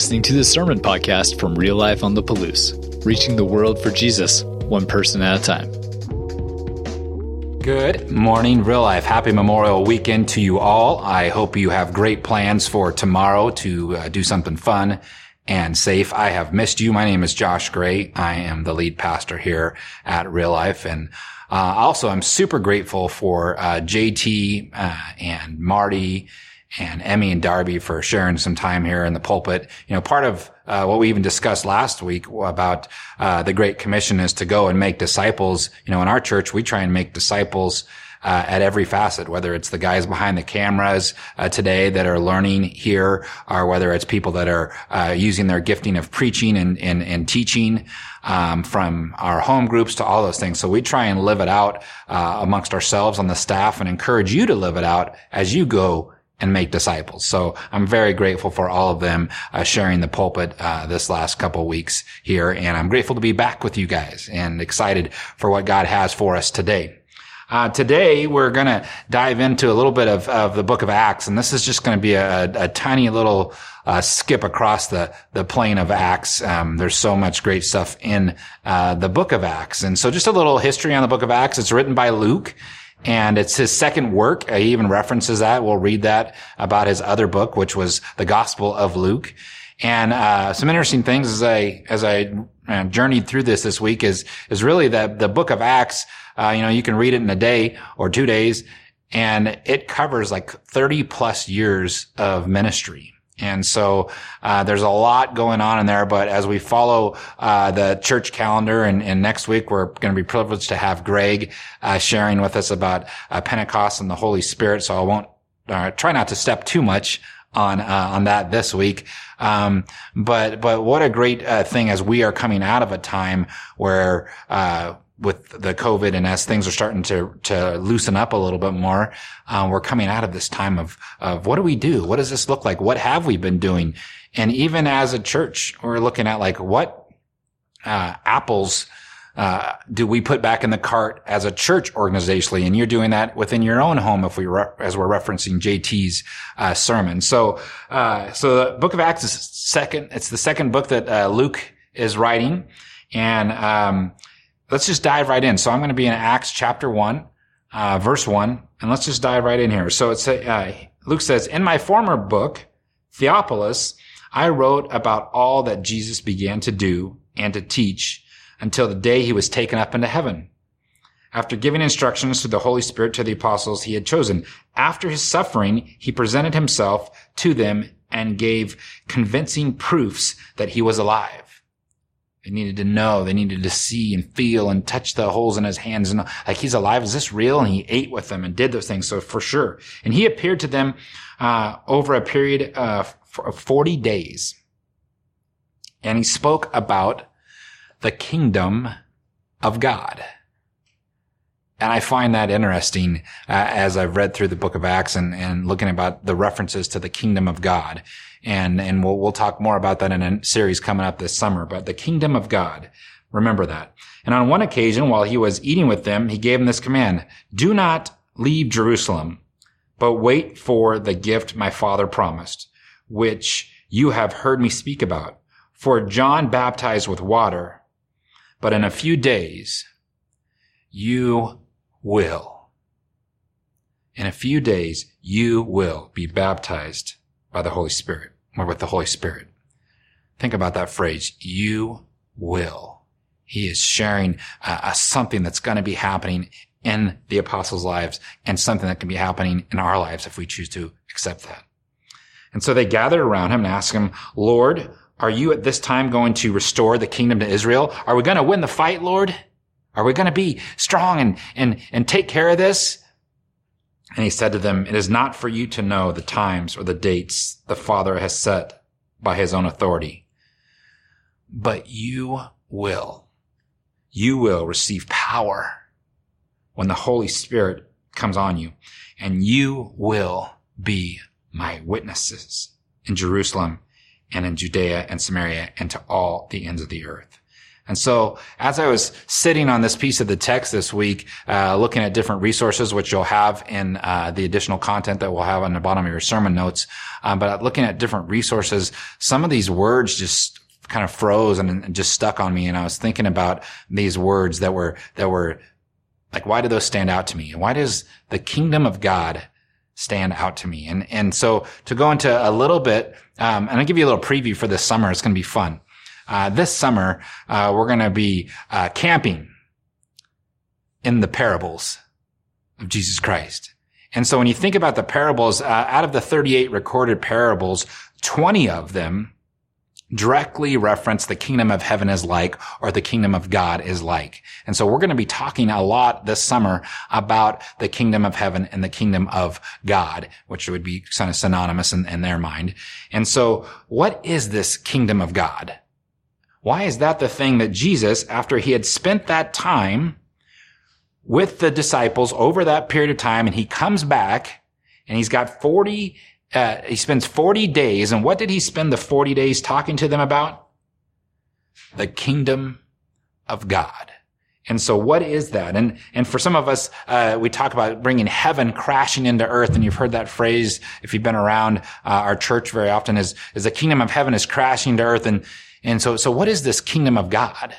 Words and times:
listening 0.00 0.22
to 0.22 0.32
the 0.32 0.42
Sermon 0.42 0.80
Podcast 0.80 1.38
from 1.38 1.54
Real 1.54 1.76
Life 1.76 2.02
on 2.02 2.14
the 2.14 2.22
Palouse, 2.22 3.04
reaching 3.04 3.36
the 3.36 3.44
world 3.44 3.78
for 3.78 3.90
Jesus, 3.90 4.44
one 4.44 4.86
person 4.86 5.20
at 5.20 5.38
a 5.38 5.42
time. 5.42 5.70
Good 7.58 8.10
morning, 8.10 8.64
Real 8.64 8.80
Life. 8.80 9.04
Happy 9.04 9.30
Memorial 9.30 9.84
Weekend 9.84 10.26
to 10.30 10.40
you 10.40 10.58
all. 10.58 11.00
I 11.00 11.28
hope 11.28 11.54
you 11.54 11.68
have 11.68 11.92
great 11.92 12.24
plans 12.24 12.66
for 12.66 12.92
tomorrow 12.92 13.50
to 13.50 13.94
uh, 13.98 14.08
do 14.08 14.22
something 14.22 14.56
fun 14.56 15.00
and 15.46 15.76
safe. 15.76 16.14
I 16.14 16.30
have 16.30 16.54
missed 16.54 16.80
you. 16.80 16.94
My 16.94 17.04
name 17.04 17.22
is 17.22 17.34
Josh 17.34 17.68
Gray. 17.68 18.10
I 18.16 18.36
am 18.36 18.64
the 18.64 18.72
lead 18.72 18.96
pastor 18.96 19.36
here 19.36 19.76
at 20.06 20.32
Real 20.32 20.52
Life. 20.52 20.86
And 20.86 21.10
uh, 21.50 21.74
also, 21.76 22.08
I'm 22.08 22.22
super 22.22 22.58
grateful 22.58 23.10
for 23.10 23.60
uh, 23.60 23.80
JT 23.82 24.70
uh, 24.72 24.96
and 25.18 25.58
Marty 25.58 26.30
and 26.78 27.02
Emmy 27.02 27.32
and 27.32 27.42
Darby 27.42 27.78
for 27.78 28.02
sharing 28.02 28.38
some 28.38 28.54
time 28.54 28.84
here 28.84 29.04
in 29.04 29.12
the 29.12 29.20
pulpit. 29.20 29.68
You 29.88 29.94
know, 29.94 30.00
part 30.00 30.24
of 30.24 30.50
uh, 30.66 30.84
what 30.86 30.98
we 30.98 31.08
even 31.08 31.22
discussed 31.22 31.64
last 31.64 32.02
week 32.02 32.26
about 32.28 32.86
uh, 33.18 33.42
the 33.42 33.52
Great 33.52 33.78
Commission 33.78 34.20
is 34.20 34.32
to 34.34 34.44
go 34.44 34.68
and 34.68 34.78
make 34.78 34.98
disciples. 34.98 35.70
You 35.84 35.92
know, 35.92 36.02
in 36.02 36.08
our 36.08 36.20
church, 36.20 36.54
we 36.54 36.62
try 36.62 36.82
and 36.82 36.92
make 36.92 37.12
disciples. 37.12 37.84
Uh, 38.22 38.44
at 38.48 38.60
every 38.60 38.84
facet, 38.84 39.30
whether 39.30 39.54
it's 39.54 39.70
the 39.70 39.78
guys 39.78 40.04
behind 40.04 40.36
the 40.36 40.42
cameras 40.42 41.14
uh, 41.38 41.48
today 41.48 41.88
that 41.88 42.04
are 42.04 42.20
learning 42.20 42.64
here, 42.64 43.24
or 43.48 43.66
whether 43.66 43.94
it's 43.94 44.04
people 44.04 44.32
that 44.32 44.46
are 44.46 44.74
uh, 44.90 45.14
using 45.16 45.46
their 45.46 45.58
gifting 45.58 45.96
of 45.96 46.10
preaching 46.10 46.58
and 46.58 46.78
and, 46.80 47.02
and 47.02 47.26
teaching 47.26 47.86
um, 48.22 48.62
from 48.62 49.14
our 49.16 49.40
home 49.40 49.64
groups 49.64 49.94
to 49.94 50.04
all 50.04 50.22
those 50.22 50.38
things. 50.38 50.60
So 50.60 50.68
we 50.68 50.82
try 50.82 51.06
and 51.06 51.24
live 51.24 51.40
it 51.40 51.48
out 51.48 51.82
uh, 52.08 52.40
amongst 52.42 52.74
ourselves 52.74 53.18
on 53.18 53.26
the 53.26 53.34
staff 53.34 53.80
and 53.80 53.88
encourage 53.88 54.34
you 54.34 54.44
to 54.44 54.54
live 54.54 54.76
it 54.76 54.84
out 54.84 55.16
as 55.32 55.54
you 55.54 55.64
go 55.64 56.12
and 56.40 56.52
make 56.52 56.70
disciples. 56.70 57.24
So 57.24 57.54
I'm 57.72 57.86
very 57.86 58.12
grateful 58.12 58.50
for 58.50 58.68
all 58.68 58.90
of 58.90 59.00
them 59.00 59.28
uh, 59.52 59.62
sharing 59.62 60.00
the 60.00 60.08
pulpit 60.08 60.54
uh, 60.58 60.86
this 60.86 61.10
last 61.10 61.38
couple 61.38 61.66
weeks 61.66 62.04
here, 62.22 62.50
and 62.50 62.76
I'm 62.76 62.88
grateful 62.88 63.14
to 63.14 63.20
be 63.20 63.32
back 63.32 63.64
with 63.64 63.76
you 63.76 63.86
guys 63.86 64.28
and 64.32 64.60
excited 64.60 65.12
for 65.12 65.50
what 65.50 65.64
God 65.64 65.86
has 65.86 66.12
for 66.12 66.36
us 66.36 66.50
today. 66.50 67.00
Uh, 67.50 67.68
today 67.68 68.28
we're 68.28 68.50
going 68.50 68.66
to 68.66 68.86
dive 69.10 69.40
into 69.40 69.72
a 69.72 69.74
little 69.74 69.90
bit 69.90 70.06
of, 70.06 70.28
of 70.28 70.54
the 70.54 70.62
book 70.62 70.82
of 70.82 70.88
Acts, 70.88 71.26
and 71.26 71.36
this 71.36 71.52
is 71.52 71.64
just 71.64 71.82
going 71.82 71.98
to 71.98 72.00
be 72.00 72.14
a, 72.14 72.44
a, 72.54 72.68
tiny 72.68 73.10
little 73.10 73.52
uh, 73.86 74.00
skip 74.00 74.44
across 74.44 74.86
the 74.86 75.12
the 75.32 75.42
plane 75.42 75.76
of 75.76 75.90
Acts. 75.90 76.42
Um, 76.42 76.76
there's 76.76 76.94
so 76.94 77.16
much 77.16 77.42
great 77.42 77.64
stuff 77.64 77.96
in 78.00 78.36
uh, 78.64 78.94
the 78.94 79.08
book 79.08 79.32
of 79.32 79.42
Acts, 79.42 79.82
and 79.82 79.98
so 79.98 80.12
just 80.12 80.28
a 80.28 80.32
little 80.32 80.58
history 80.58 80.94
on 80.94 81.02
the 81.02 81.08
book 81.08 81.22
of 81.22 81.32
Acts. 81.32 81.58
It's 81.58 81.72
written 81.72 81.92
by 81.92 82.10
Luke. 82.10 82.54
And 83.04 83.38
it's 83.38 83.56
his 83.56 83.72
second 83.72 84.12
work. 84.12 84.50
He 84.50 84.72
even 84.72 84.88
references 84.88 85.38
that. 85.38 85.64
We'll 85.64 85.78
read 85.78 86.02
that 86.02 86.34
about 86.58 86.86
his 86.86 87.00
other 87.00 87.26
book, 87.26 87.56
which 87.56 87.74
was 87.74 88.00
the 88.16 88.26
Gospel 88.26 88.74
of 88.74 88.96
Luke. 88.96 89.34
And 89.82 90.12
uh, 90.12 90.52
some 90.52 90.68
interesting 90.68 91.02
things 91.02 91.28
as 91.28 91.42
I 91.42 91.84
as 91.88 92.04
I 92.04 92.32
uh, 92.68 92.84
journeyed 92.84 93.26
through 93.26 93.44
this 93.44 93.62
this 93.62 93.80
week 93.80 94.04
is 94.04 94.26
is 94.50 94.62
really 94.62 94.88
that 94.88 95.18
the 95.18 95.28
book 95.28 95.50
of 95.50 95.62
Acts. 95.62 96.04
Uh, 96.36 96.52
you 96.54 96.62
know, 96.62 96.68
you 96.68 96.82
can 96.82 96.94
read 96.94 97.14
it 97.14 97.22
in 97.22 97.30
a 97.30 97.36
day 97.36 97.78
or 97.96 98.08
two 98.10 98.26
days, 98.26 98.64
and 99.12 99.58
it 99.64 99.88
covers 99.88 100.30
like 100.30 100.50
thirty 100.66 101.02
plus 101.02 101.48
years 101.48 102.06
of 102.18 102.46
ministry. 102.46 103.14
And 103.40 103.64
so 103.64 104.10
uh, 104.42 104.64
there's 104.64 104.82
a 104.82 104.88
lot 104.88 105.34
going 105.34 105.60
on 105.60 105.78
in 105.78 105.86
there. 105.86 106.06
But 106.06 106.28
as 106.28 106.46
we 106.46 106.58
follow 106.58 107.16
uh, 107.38 107.70
the 107.70 107.96
church 108.02 108.32
calendar, 108.32 108.84
and, 108.84 109.02
and, 109.02 109.20
next 109.20 109.48
week 109.48 109.70
we're 109.70 109.86
going 109.86 110.14
to 110.14 110.18
be 110.18 110.24
privileged 110.24 110.68
to 110.70 110.76
have 110.76 111.04
Greg 111.04 111.52
uh, 111.82 111.98
sharing 111.98 112.40
with 112.40 112.56
us 112.56 112.70
about 112.70 113.06
uh, 113.30 113.40
Pentecost 113.40 114.00
and 114.00 114.10
the 114.10 114.14
Holy 114.14 114.42
Spirit. 114.42 114.82
So 114.82 114.96
I 114.96 115.02
won't 115.02 115.28
uh, 115.68 115.90
try 115.92 116.12
not 116.12 116.28
to 116.28 116.36
step 116.36 116.64
too 116.64 116.82
much 116.82 117.20
on 117.52 117.80
uh, 117.80 118.10
on 118.12 118.24
that 118.24 118.50
this 118.50 118.74
week. 118.74 119.06
Um, 119.38 119.84
but 120.16 120.60
but 120.60 120.82
what 120.82 121.02
a 121.02 121.08
great 121.08 121.42
thing 121.66 121.90
as 121.90 122.02
we 122.02 122.22
are 122.22 122.32
coming 122.32 122.62
out 122.62 122.82
of 122.82 122.92
a 122.92 122.98
time 122.98 123.46
where 123.76 124.32
with 125.20 125.50
the 125.50 125.74
COVID 125.74 126.14
and 126.14 126.26
as 126.26 126.46
things 126.46 126.66
are 126.66 126.72
starting 126.72 127.02
to, 127.04 127.38
to 127.42 127.76
loosen 127.78 128.16
up 128.16 128.32
a 128.32 128.36
little 128.36 128.58
bit 128.58 128.72
more, 128.72 129.12
um, 129.48 129.70
we're 129.70 129.80
coming 129.80 130.08
out 130.08 130.24
of 130.24 130.32
this 130.32 130.48
time 130.48 130.78
of, 130.78 130.96
of 131.20 131.46
what 131.46 131.56
do 131.56 131.62
we 131.62 131.76
do? 131.76 132.04
What 132.04 132.16
does 132.16 132.30
this 132.30 132.48
look 132.48 132.64
like? 132.64 132.80
What 132.80 132.96
have 132.96 133.26
we 133.26 133.36
been 133.36 133.58
doing? 133.58 133.94
And 134.34 134.50
even 134.52 134.86
as 134.86 135.12
a 135.12 135.18
church, 135.18 135.74
we're 135.82 135.98
looking 135.98 136.26
at 136.26 136.40
like 136.40 136.58
what, 136.58 137.06
uh, 137.84 138.14
apples, 138.24 138.86
uh, 139.36 139.74
do 139.92 140.06
we 140.06 140.20
put 140.20 140.42
back 140.42 140.64
in 140.64 140.70
the 140.70 140.78
cart 140.78 141.22
as 141.26 141.44
a 141.44 141.50
church 141.50 141.92
organizationally? 141.94 142.66
And 142.66 142.76
you're 142.76 142.86
doing 142.86 143.10
that 143.10 143.36
within 143.36 143.62
your 143.62 143.80
own 143.80 143.98
home 143.98 144.24
if 144.24 144.38
we, 144.38 144.46
re- 144.46 144.66
as 144.78 144.96
we're 144.96 145.08
referencing 145.08 145.60
JT's, 145.60 146.24
uh, 146.56 146.72
sermon. 146.74 147.20
So, 147.20 147.60
uh, 147.90 148.32
so 148.32 148.72
the 148.72 148.78
book 148.78 148.94
of 148.94 149.00
Acts 149.00 149.22
is 149.22 149.32
second, 149.32 150.08
it's 150.12 150.30
the 150.30 150.38
second 150.38 150.72
book 150.72 150.88
that, 150.88 151.08
uh, 151.08 151.28
Luke 151.28 151.72
is 151.94 152.16
writing. 152.16 152.64
And, 153.12 153.52
um, 153.52 154.12
let's 154.70 154.86
just 154.86 155.02
dive 155.02 155.28
right 155.28 155.42
in. 155.42 155.58
So 155.58 155.70
I'm 155.70 155.80
going 155.80 155.88
to 155.88 155.94
be 155.94 156.06
in 156.06 156.12
Acts 156.12 156.52
chapter 156.52 156.90
one, 156.90 157.26
uh, 157.72 157.98
verse 157.98 158.26
one, 158.26 158.62
and 158.80 158.90
let's 158.90 159.04
just 159.04 159.22
dive 159.22 159.44
right 159.44 159.60
in 159.60 159.70
here. 159.70 159.90
So 159.90 160.10
it's 160.10 160.26
uh, 160.26 160.74
Luke 161.06 161.20
says, 161.20 161.46
"In 161.46 161.62
my 161.62 161.78
former 161.78 162.16
book, 162.16 162.66
Theophilus, 163.12 163.94
I 164.32 164.48
wrote 164.48 164.88
about 164.90 165.30
all 165.32 165.64
that 165.64 165.82
Jesus 165.82 166.20
began 166.20 166.60
to 166.60 166.72
do 166.72 167.18
and 167.36 167.52
to 167.54 167.60
teach 167.60 168.24
until 168.60 168.88
the 168.88 168.94
day 168.94 169.22
he 169.22 169.32
was 169.32 169.48
taken 169.48 169.78
up 169.78 169.94
into 169.94 170.06
heaven." 170.06 170.48
After 171.32 171.54
giving 171.54 171.80
instructions 171.80 172.42
to 172.42 172.48
the 172.48 172.58
Holy 172.58 172.82
Spirit 172.82 173.14
to 173.14 173.22
the 173.22 173.32
apostles 173.32 173.84
he 173.84 173.94
had 173.94 174.04
chosen, 174.04 174.44
after 174.74 175.08
his 175.08 175.22
suffering, 175.22 175.94
he 175.98 176.10
presented 176.10 176.54
himself 176.54 177.08
to 177.36 177.54
them 177.54 177.88
and 178.10 178.36
gave 178.36 178.76
convincing 179.06 179.74
proofs 179.74 180.34
that 180.56 180.70
he 180.70 180.82
was 180.82 180.98
alive. 180.98 181.59
They 182.44 182.50
needed 182.50 182.76
to 182.76 182.84
know. 182.84 183.22
They 183.22 183.34
needed 183.34 183.62
to 183.62 183.70
see 183.70 184.14
and 184.14 184.24
feel 184.34 184.70
and 184.70 184.86
touch 184.86 185.14
the 185.14 185.30
holes 185.30 185.58
in 185.58 185.64
his 185.64 185.76
hands 185.78 186.10
and 186.10 186.24
like 186.46 186.56
he's 186.56 186.74
alive. 186.74 187.02
Is 187.02 187.12
this 187.12 187.32
real? 187.32 187.60
And 187.60 187.68
he 187.68 187.84
ate 187.88 188.10
with 188.10 188.28
them 188.28 188.44
and 188.44 188.56
did 188.56 188.72
those 188.72 188.88
things. 188.88 189.06
So 189.08 189.20
for 189.20 189.40
sure. 189.40 189.78
And 190.04 190.14
he 190.14 190.24
appeared 190.24 190.60
to 190.60 190.66
them 190.66 190.94
uh, 191.38 191.76
over 191.86 192.14
a 192.14 192.22
period 192.22 192.72
of 192.74 193.14
40 193.24 193.96
days. 193.98 194.54
And 196.02 196.16
he 196.16 196.24
spoke 196.24 196.70
about 196.74 197.26
the 198.00 198.10
kingdom 198.10 198.88
of 199.62 199.78
God. 199.78 200.24
And 201.78 201.92
I 201.92 202.00
find 202.00 202.34
that 202.34 202.50
interesting 202.50 203.22
uh, 203.48 203.52
as 203.52 203.96
I've 203.96 204.16
read 204.16 204.34
through 204.34 204.48
the 204.48 204.56
book 204.56 204.74
of 204.74 204.84
Acts 204.84 205.16
and, 205.16 205.34
and 205.34 205.66
looking 205.66 205.88
about 205.88 206.26
the 206.26 206.36
references 206.36 206.88
to 206.88 206.98
the 206.98 207.08
kingdom 207.08 207.48
of 207.48 207.60
God. 207.60 208.02
And, 208.42 208.80
and 208.80 209.04
we'll, 209.04 209.18
we'll 209.18 209.32
talk 209.32 209.60
more 209.60 209.76
about 209.76 209.98
that 209.98 210.12
in 210.12 210.22
a 210.22 210.44
series 210.44 210.80
coming 210.80 211.04
up 211.04 211.18
this 211.18 211.36
summer, 211.36 211.66
but 211.66 211.86
the 211.86 211.94
kingdom 211.94 212.34
of 212.34 212.48
God. 212.48 212.90
Remember 213.32 213.66
that. 213.66 213.94
And 214.24 214.34
on 214.34 214.48
one 214.48 214.62
occasion, 214.62 215.08
while 215.08 215.24
he 215.24 215.36
was 215.36 215.62
eating 215.62 215.86
with 215.86 216.04
them, 216.04 216.28
he 216.28 216.38
gave 216.38 216.58
them 216.58 216.66
this 216.66 216.80
command, 216.80 217.26
do 217.54 217.74
not 217.74 218.16
leave 218.36 218.70
Jerusalem, 218.70 219.40
but 219.98 220.14
wait 220.14 220.58
for 220.58 220.98
the 220.98 221.14
gift 221.14 221.54
my 221.54 221.70
father 221.70 222.06
promised, 222.06 222.68
which 223.08 223.70
you 223.88 224.10
have 224.10 224.32
heard 224.32 224.60
me 224.60 224.68
speak 224.68 225.02
about. 225.02 225.38
For 225.72 226.00
John 226.00 226.50
baptized 226.50 227.08
with 227.08 227.20
water, 227.20 227.82
but 228.60 228.72
in 228.72 228.84
a 228.84 228.90
few 228.90 229.16
days 229.16 229.86
you 230.90 231.60
will. 232.02 232.68
In 234.14 234.26
a 234.26 234.32
few 234.32 234.60
days, 234.60 235.06
you 235.22 235.62
will 235.62 236.10
be 236.14 236.26
baptized 236.26 237.14
by 237.52 237.62
the 237.62 237.70
Holy 237.70 237.90
Spirit 237.90 238.32
or 238.56 238.66
with 238.66 238.78
the 238.78 238.86
Holy 238.86 239.06
Spirit. 239.06 239.48
Think 240.38 240.54
about 240.54 240.74
that 240.74 240.90
phrase. 240.90 241.32
You 241.40 242.06
will. 242.36 243.02
He 243.44 243.68
is 243.68 243.78
sharing 243.78 244.38
uh, 244.64 244.92
something 244.92 245.42
that's 245.42 245.60
going 245.60 245.76
to 245.76 245.82
be 245.82 245.94
happening 245.94 246.50
in 246.82 247.18
the 247.28 247.38
apostles' 247.38 247.84
lives 247.84 248.20
and 248.46 248.58
something 248.58 248.88
that 248.88 249.00
can 249.00 249.08
be 249.08 249.16
happening 249.16 249.66
in 249.70 249.78
our 249.78 249.98
lives 249.98 250.26
if 250.26 250.38
we 250.38 250.46
choose 250.46 250.68
to 250.70 250.92
accept 251.10 251.42
that. 251.42 251.64
And 252.52 252.62
so 252.62 252.74
they 252.74 252.86
gathered 252.86 253.20
around 253.20 253.52
him 253.52 253.64
and 253.64 253.72
asked 253.72 253.92
him, 253.92 254.12
Lord, 254.34 254.90
are 255.18 255.30
you 255.30 255.52
at 255.52 255.62
this 255.62 255.78
time 255.78 256.10
going 256.10 256.34
to 256.34 256.52
restore 256.52 256.96
the 256.96 257.06
kingdom 257.06 257.40
to 257.40 257.46
Israel? 257.46 257.94
Are 258.06 258.16
we 258.16 258.22
going 258.22 258.38
to 258.38 258.42
win 258.42 258.60
the 258.60 258.68
fight, 258.68 259.02
Lord? 259.02 259.34
Are 259.94 260.04
we 260.04 260.12
going 260.12 260.26
to 260.26 260.32
be 260.32 260.60
strong 260.76 261.20
and, 261.20 261.38
and, 261.54 261.80
and 261.92 262.08
take 262.08 262.28
care 262.28 262.48
of 262.48 262.58
this? 262.58 262.98
And 264.16 264.24
he 264.24 264.30
said 264.30 264.52
to 264.52 264.58
them, 264.58 264.86
it 264.86 264.94
is 264.94 265.08
not 265.08 265.36
for 265.36 265.48
you 265.48 265.66
to 265.68 265.82
know 265.82 266.10
the 266.10 266.22
times 266.22 266.76
or 266.76 266.82
the 266.82 266.94
dates 266.94 267.62
the 267.68 267.76
Father 267.76 268.18
has 268.18 268.36
set 268.36 268.82
by 269.22 269.36
his 269.36 269.54
own 269.54 269.66
authority, 269.66 270.26
but 271.48 271.88
you 271.88 272.40
will. 272.68 273.28
You 274.10 274.38
will 274.38 274.66
receive 274.66 275.08
power 275.08 275.72
when 276.74 276.88
the 276.88 276.94
Holy 276.94 277.28
Spirit 277.28 277.90
comes 278.14 278.36
on 278.36 278.56
you 278.56 278.72
and 279.18 279.44
you 279.44 279.92
will 279.96 280.50
be 280.80 281.20
my 281.52 281.80
witnesses 281.84 282.70
in 283.04 283.16
Jerusalem 283.16 283.80
and 284.32 284.46
in 284.46 284.56
Judea 284.56 285.06
and 285.08 285.20
Samaria 285.20 285.70
and 285.78 285.90
to 285.90 286.02
all 286.08 286.48
the 286.50 286.66
ends 286.66 286.82
of 286.82 286.88
the 286.88 287.06
earth. 287.06 287.39
And 287.90 287.98
so 287.98 288.38
as 288.60 288.78
I 288.78 288.86
was 288.86 289.10
sitting 289.26 289.68
on 289.68 289.80
this 289.80 289.96
piece 289.96 290.20
of 290.20 290.28
the 290.28 290.36
text 290.36 290.70
this 290.70 290.92
week, 290.92 291.26
uh, 291.48 291.76
looking 291.76 292.02
at 292.02 292.14
different 292.14 292.40
resources, 292.40 292.94
which 292.94 293.10
you'll 293.10 293.24
have 293.24 293.64
in 293.68 293.96
uh, 293.96 294.30
the 294.30 294.44
additional 294.44 294.78
content 294.78 295.18
that 295.18 295.32
we'll 295.32 295.42
have 295.42 295.64
on 295.64 295.72
the 295.72 295.80
bottom 295.80 296.06
of 296.06 296.10
your 296.12 296.20
sermon 296.20 296.54
notes, 296.54 296.86
um, 297.24 297.40
but 297.40 297.64
looking 297.64 297.82
at 297.82 297.98
different 297.98 298.30
resources, 298.30 298.92
some 299.18 299.42
of 299.42 299.50
these 299.50 299.68
words 299.68 300.14
just 300.14 300.60
kind 300.86 301.02
of 301.02 301.10
froze 301.10 301.58
and, 301.58 301.92
just 301.92 302.12
stuck 302.12 302.38
on 302.38 302.54
me. 302.54 302.68
And 302.68 302.78
I 302.78 302.84
was 302.84 302.96
thinking 302.96 303.26
about 303.26 303.64
these 303.90 304.16
words 304.16 304.60
that 304.60 304.72
were, 304.72 304.96
that 305.16 305.28
were 305.28 305.60
like, 306.32 306.46
why 306.46 306.60
do 306.60 306.68
those 306.68 306.84
stand 306.84 307.10
out 307.10 307.26
to 307.26 307.36
me? 307.36 307.50
And 307.50 307.60
why 307.60 307.72
does 307.72 308.04
the 308.28 308.38
kingdom 308.38 308.86
of 308.86 309.00
God 309.00 309.42
stand 309.96 310.34
out 310.34 310.56
to 310.58 310.68
me? 310.68 310.86
And, 310.86 311.10
and 311.10 311.34
so 311.34 311.66
to 311.86 311.96
go 311.96 312.12
into 312.12 312.30
a 312.30 312.52
little 312.52 312.78
bit, 312.78 313.16
um, 313.40 313.68
and 313.68 313.80
I'll 313.80 313.84
give 313.84 313.98
you 313.98 314.04
a 314.04 314.10
little 314.10 314.22
preview 314.22 314.56
for 314.56 314.68
this 314.68 314.82
summer. 314.82 315.10
It's 315.10 315.22
going 315.22 315.34
to 315.34 315.38
be 315.38 315.42
fun. 315.42 315.80
Uh, 316.30 316.48
this 316.48 316.74
summer, 316.74 317.20
uh, 317.48 317.72
we're 317.76 317.86
going 317.86 317.98
to 317.98 318.08
be 318.08 318.48
uh, 318.70 318.88
camping 318.90 319.50
in 321.04 321.20
the 321.20 321.28
parables 321.28 321.98
of 322.78 322.88
Jesus 322.88 323.20
Christ. 323.20 323.74
And 324.12 324.26
so 324.26 324.38
when 324.38 324.46
you 324.46 324.54
think 324.54 324.74
about 324.74 324.96
the 324.96 325.02
parables, 325.02 325.60
uh, 325.60 325.66
out 325.66 326.04
of 326.04 326.12
the 326.12 326.20
38 326.20 326.70
recorded 326.70 327.20
parables, 327.20 327.86
20 328.22 328.68
of 328.68 328.92
them 328.92 329.32
directly 330.12 330.76
reference 330.76 331.26
the 331.26 331.36
kingdom 331.36 331.70
of 331.70 331.82
heaven 331.82 332.08
is 332.08 332.24
like 332.24 332.58
or 332.82 332.90
the 332.90 333.00
kingdom 333.00 333.34
of 333.34 333.50
God 333.50 333.80
is 333.80 334.02
like. 334.02 334.42
And 334.66 334.76
so 334.76 334.86
we're 334.86 334.98
going 334.98 335.10
to 335.10 335.16
be 335.16 335.26
talking 335.26 335.70
a 335.70 335.82
lot 335.82 336.26
this 336.26 336.42
summer 336.42 336.82
about 337.10 337.62
the 337.78 337.88
kingdom 337.88 338.24
of 338.24 338.34
heaven 338.34 338.68
and 338.72 338.82
the 338.82 338.88
kingdom 338.88 339.28
of 339.28 339.60
God, 339.86 340.28
which 340.48 340.68
would 340.68 340.82
be 340.82 341.04
kind 341.16 341.30
of 341.30 341.36
synonymous 341.36 341.92
in, 341.92 342.06
in 342.06 342.22
their 342.22 342.38
mind. 342.38 342.74
And 343.12 343.26
so 343.26 343.66
what 343.88 344.20
is 344.24 344.48
this 344.48 344.76
kingdom 344.76 345.20
of 345.20 345.32
God? 345.32 345.78
Why 346.62 346.82
is 346.84 346.98
that 346.98 347.18
the 347.18 347.28
thing 347.28 347.58
that 347.58 347.72
Jesus, 347.72 348.24
after 348.24 348.58
he 348.58 348.72
had 348.72 348.84
spent 348.84 349.26
that 349.26 349.54
time 349.54 350.16
with 351.24 351.58
the 351.58 351.70
disciples 351.70 352.32
over 352.34 352.64
that 352.64 352.88
period 352.88 353.10
of 353.10 353.16
time, 353.16 353.46
and 353.46 353.54
he 353.54 353.64
comes 353.64 354.04
back 354.04 354.62
and 355.08 355.16
he's 355.16 355.28
got 355.28 355.60
40, 355.62 356.16
uh, 356.54 356.76
he 356.82 356.96
spends 356.96 357.26
40 357.26 357.66
days. 357.68 358.12
And 358.12 358.22
what 358.22 358.38
did 358.38 358.50
he 358.50 358.60
spend 358.60 358.92
the 358.92 358.98
40 358.98 359.34
days 359.34 359.60
talking 359.60 359.96
to 359.96 360.08
them 360.08 360.20
about? 360.20 360.68
The 361.96 362.06
kingdom 362.06 362.80
of 363.48 363.66
God. 363.66 364.12
And 364.68 364.80
so 364.80 364.96
what 364.96 365.22
is 365.22 365.50
that? 365.50 365.74
And, 365.74 365.98
and 366.12 366.28
for 366.28 366.38
some 366.38 366.54
of 366.54 366.68
us, 366.68 366.90
uh, 367.08 367.38
we 367.40 367.48
talk 367.48 367.72
about 367.72 368.02
bringing 368.02 368.26
heaven 368.26 368.72
crashing 368.72 369.24
into 369.24 369.46
earth. 369.46 369.74
And 369.74 369.82
you've 369.82 369.94
heard 369.94 370.12
that 370.12 370.28
phrase 370.28 370.80
if 371.02 371.14
you've 371.14 371.22
been 371.22 371.34
around 371.34 371.78
uh, 371.78 371.82
our 372.04 372.36
church 372.36 372.70
very 372.70 372.90
often 372.90 373.16
is, 373.16 373.34
is 373.54 373.64
the 373.64 373.70
kingdom 373.70 374.02
of 374.02 374.10
heaven 374.10 374.34
is 374.34 374.44
crashing 374.44 374.98
to 374.98 375.02
earth. 375.02 375.26
And, 375.26 375.44
and 375.82 376.00
so, 376.00 376.16
so 376.16 376.30
what 376.30 376.48
is 376.48 376.62
this 376.62 376.80
kingdom 376.80 377.16
of 377.16 377.30
God? 377.30 377.74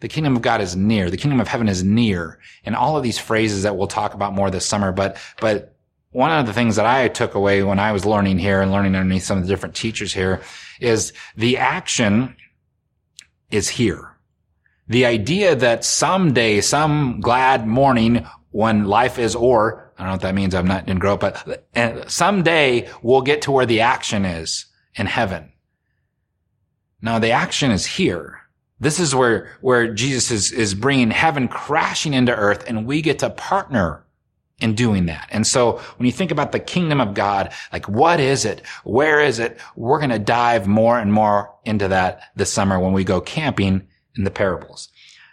The 0.00 0.08
kingdom 0.08 0.36
of 0.36 0.42
God 0.42 0.60
is 0.60 0.74
near. 0.74 1.10
The 1.10 1.16
kingdom 1.16 1.40
of 1.40 1.48
heaven 1.48 1.68
is 1.68 1.84
near. 1.84 2.38
And 2.64 2.74
all 2.74 2.96
of 2.96 3.02
these 3.02 3.18
phrases 3.18 3.62
that 3.62 3.76
we'll 3.76 3.86
talk 3.86 4.14
about 4.14 4.34
more 4.34 4.50
this 4.50 4.66
summer. 4.66 4.90
But, 4.92 5.16
but 5.40 5.76
one 6.10 6.30
of 6.32 6.46
the 6.46 6.52
things 6.52 6.76
that 6.76 6.86
I 6.86 7.08
took 7.08 7.34
away 7.34 7.62
when 7.62 7.78
I 7.78 7.92
was 7.92 8.04
learning 8.04 8.38
here 8.38 8.60
and 8.60 8.72
learning 8.72 8.94
underneath 8.96 9.22
some 9.22 9.38
of 9.38 9.44
the 9.44 9.48
different 9.48 9.74
teachers 9.74 10.12
here 10.12 10.42
is 10.80 11.12
the 11.36 11.56
action 11.56 12.36
is 13.50 13.68
here. 13.68 14.16
The 14.88 15.06
idea 15.06 15.54
that 15.54 15.84
someday, 15.84 16.60
some 16.60 17.20
glad 17.20 17.66
morning 17.66 18.26
when 18.50 18.84
life 18.84 19.18
is 19.18 19.34
or, 19.36 19.92
I 19.96 20.02
don't 20.02 20.08
know 20.08 20.12
what 20.14 20.20
that 20.22 20.34
means. 20.34 20.54
I'm 20.54 20.66
not, 20.66 20.84
didn't 20.84 21.00
grow 21.00 21.14
up, 21.14 21.20
but 21.20 22.10
someday 22.10 22.90
we'll 23.02 23.22
get 23.22 23.42
to 23.42 23.52
where 23.52 23.66
the 23.66 23.80
action 23.80 24.24
is 24.24 24.66
in 24.96 25.06
heaven. 25.06 25.51
Now 27.02 27.18
the 27.18 27.32
action 27.32 27.70
is 27.70 27.84
here. 27.84 28.38
This 28.80 28.98
is 28.98 29.14
where, 29.14 29.50
where 29.60 29.92
Jesus 29.92 30.30
is, 30.30 30.52
is 30.52 30.74
bringing 30.74 31.10
heaven 31.10 31.48
crashing 31.48 32.14
into 32.14 32.34
earth 32.34 32.64
and 32.66 32.86
we 32.86 33.02
get 33.02 33.18
to 33.20 33.30
partner 33.30 34.04
in 34.58 34.74
doing 34.74 35.06
that. 35.06 35.28
And 35.30 35.46
so 35.46 35.78
when 35.96 36.06
you 36.06 36.12
think 36.12 36.30
about 36.30 36.52
the 36.52 36.60
kingdom 36.60 37.00
of 37.00 37.14
God, 37.14 37.52
like 37.72 37.88
what 37.88 38.20
is 38.20 38.44
it? 38.44 38.62
Where 38.84 39.20
is 39.20 39.38
it? 39.38 39.58
We're 39.76 39.98
going 39.98 40.10
to 40.10 40.18
dive 40.18 40.66
more 40.66 40.98
and 40.98 41.12
more 41.12 41.52
into 41.64 41.88
that 41.88 42.22
this 42.36 42.52
summer 42.52 42.78
when 42.78 42.92
we 42.92 43.04
go 43.04 43.20
camping 43.20 43.88
in 44.16 44.24
the 44.24 44.30
parables. 44.30 44.88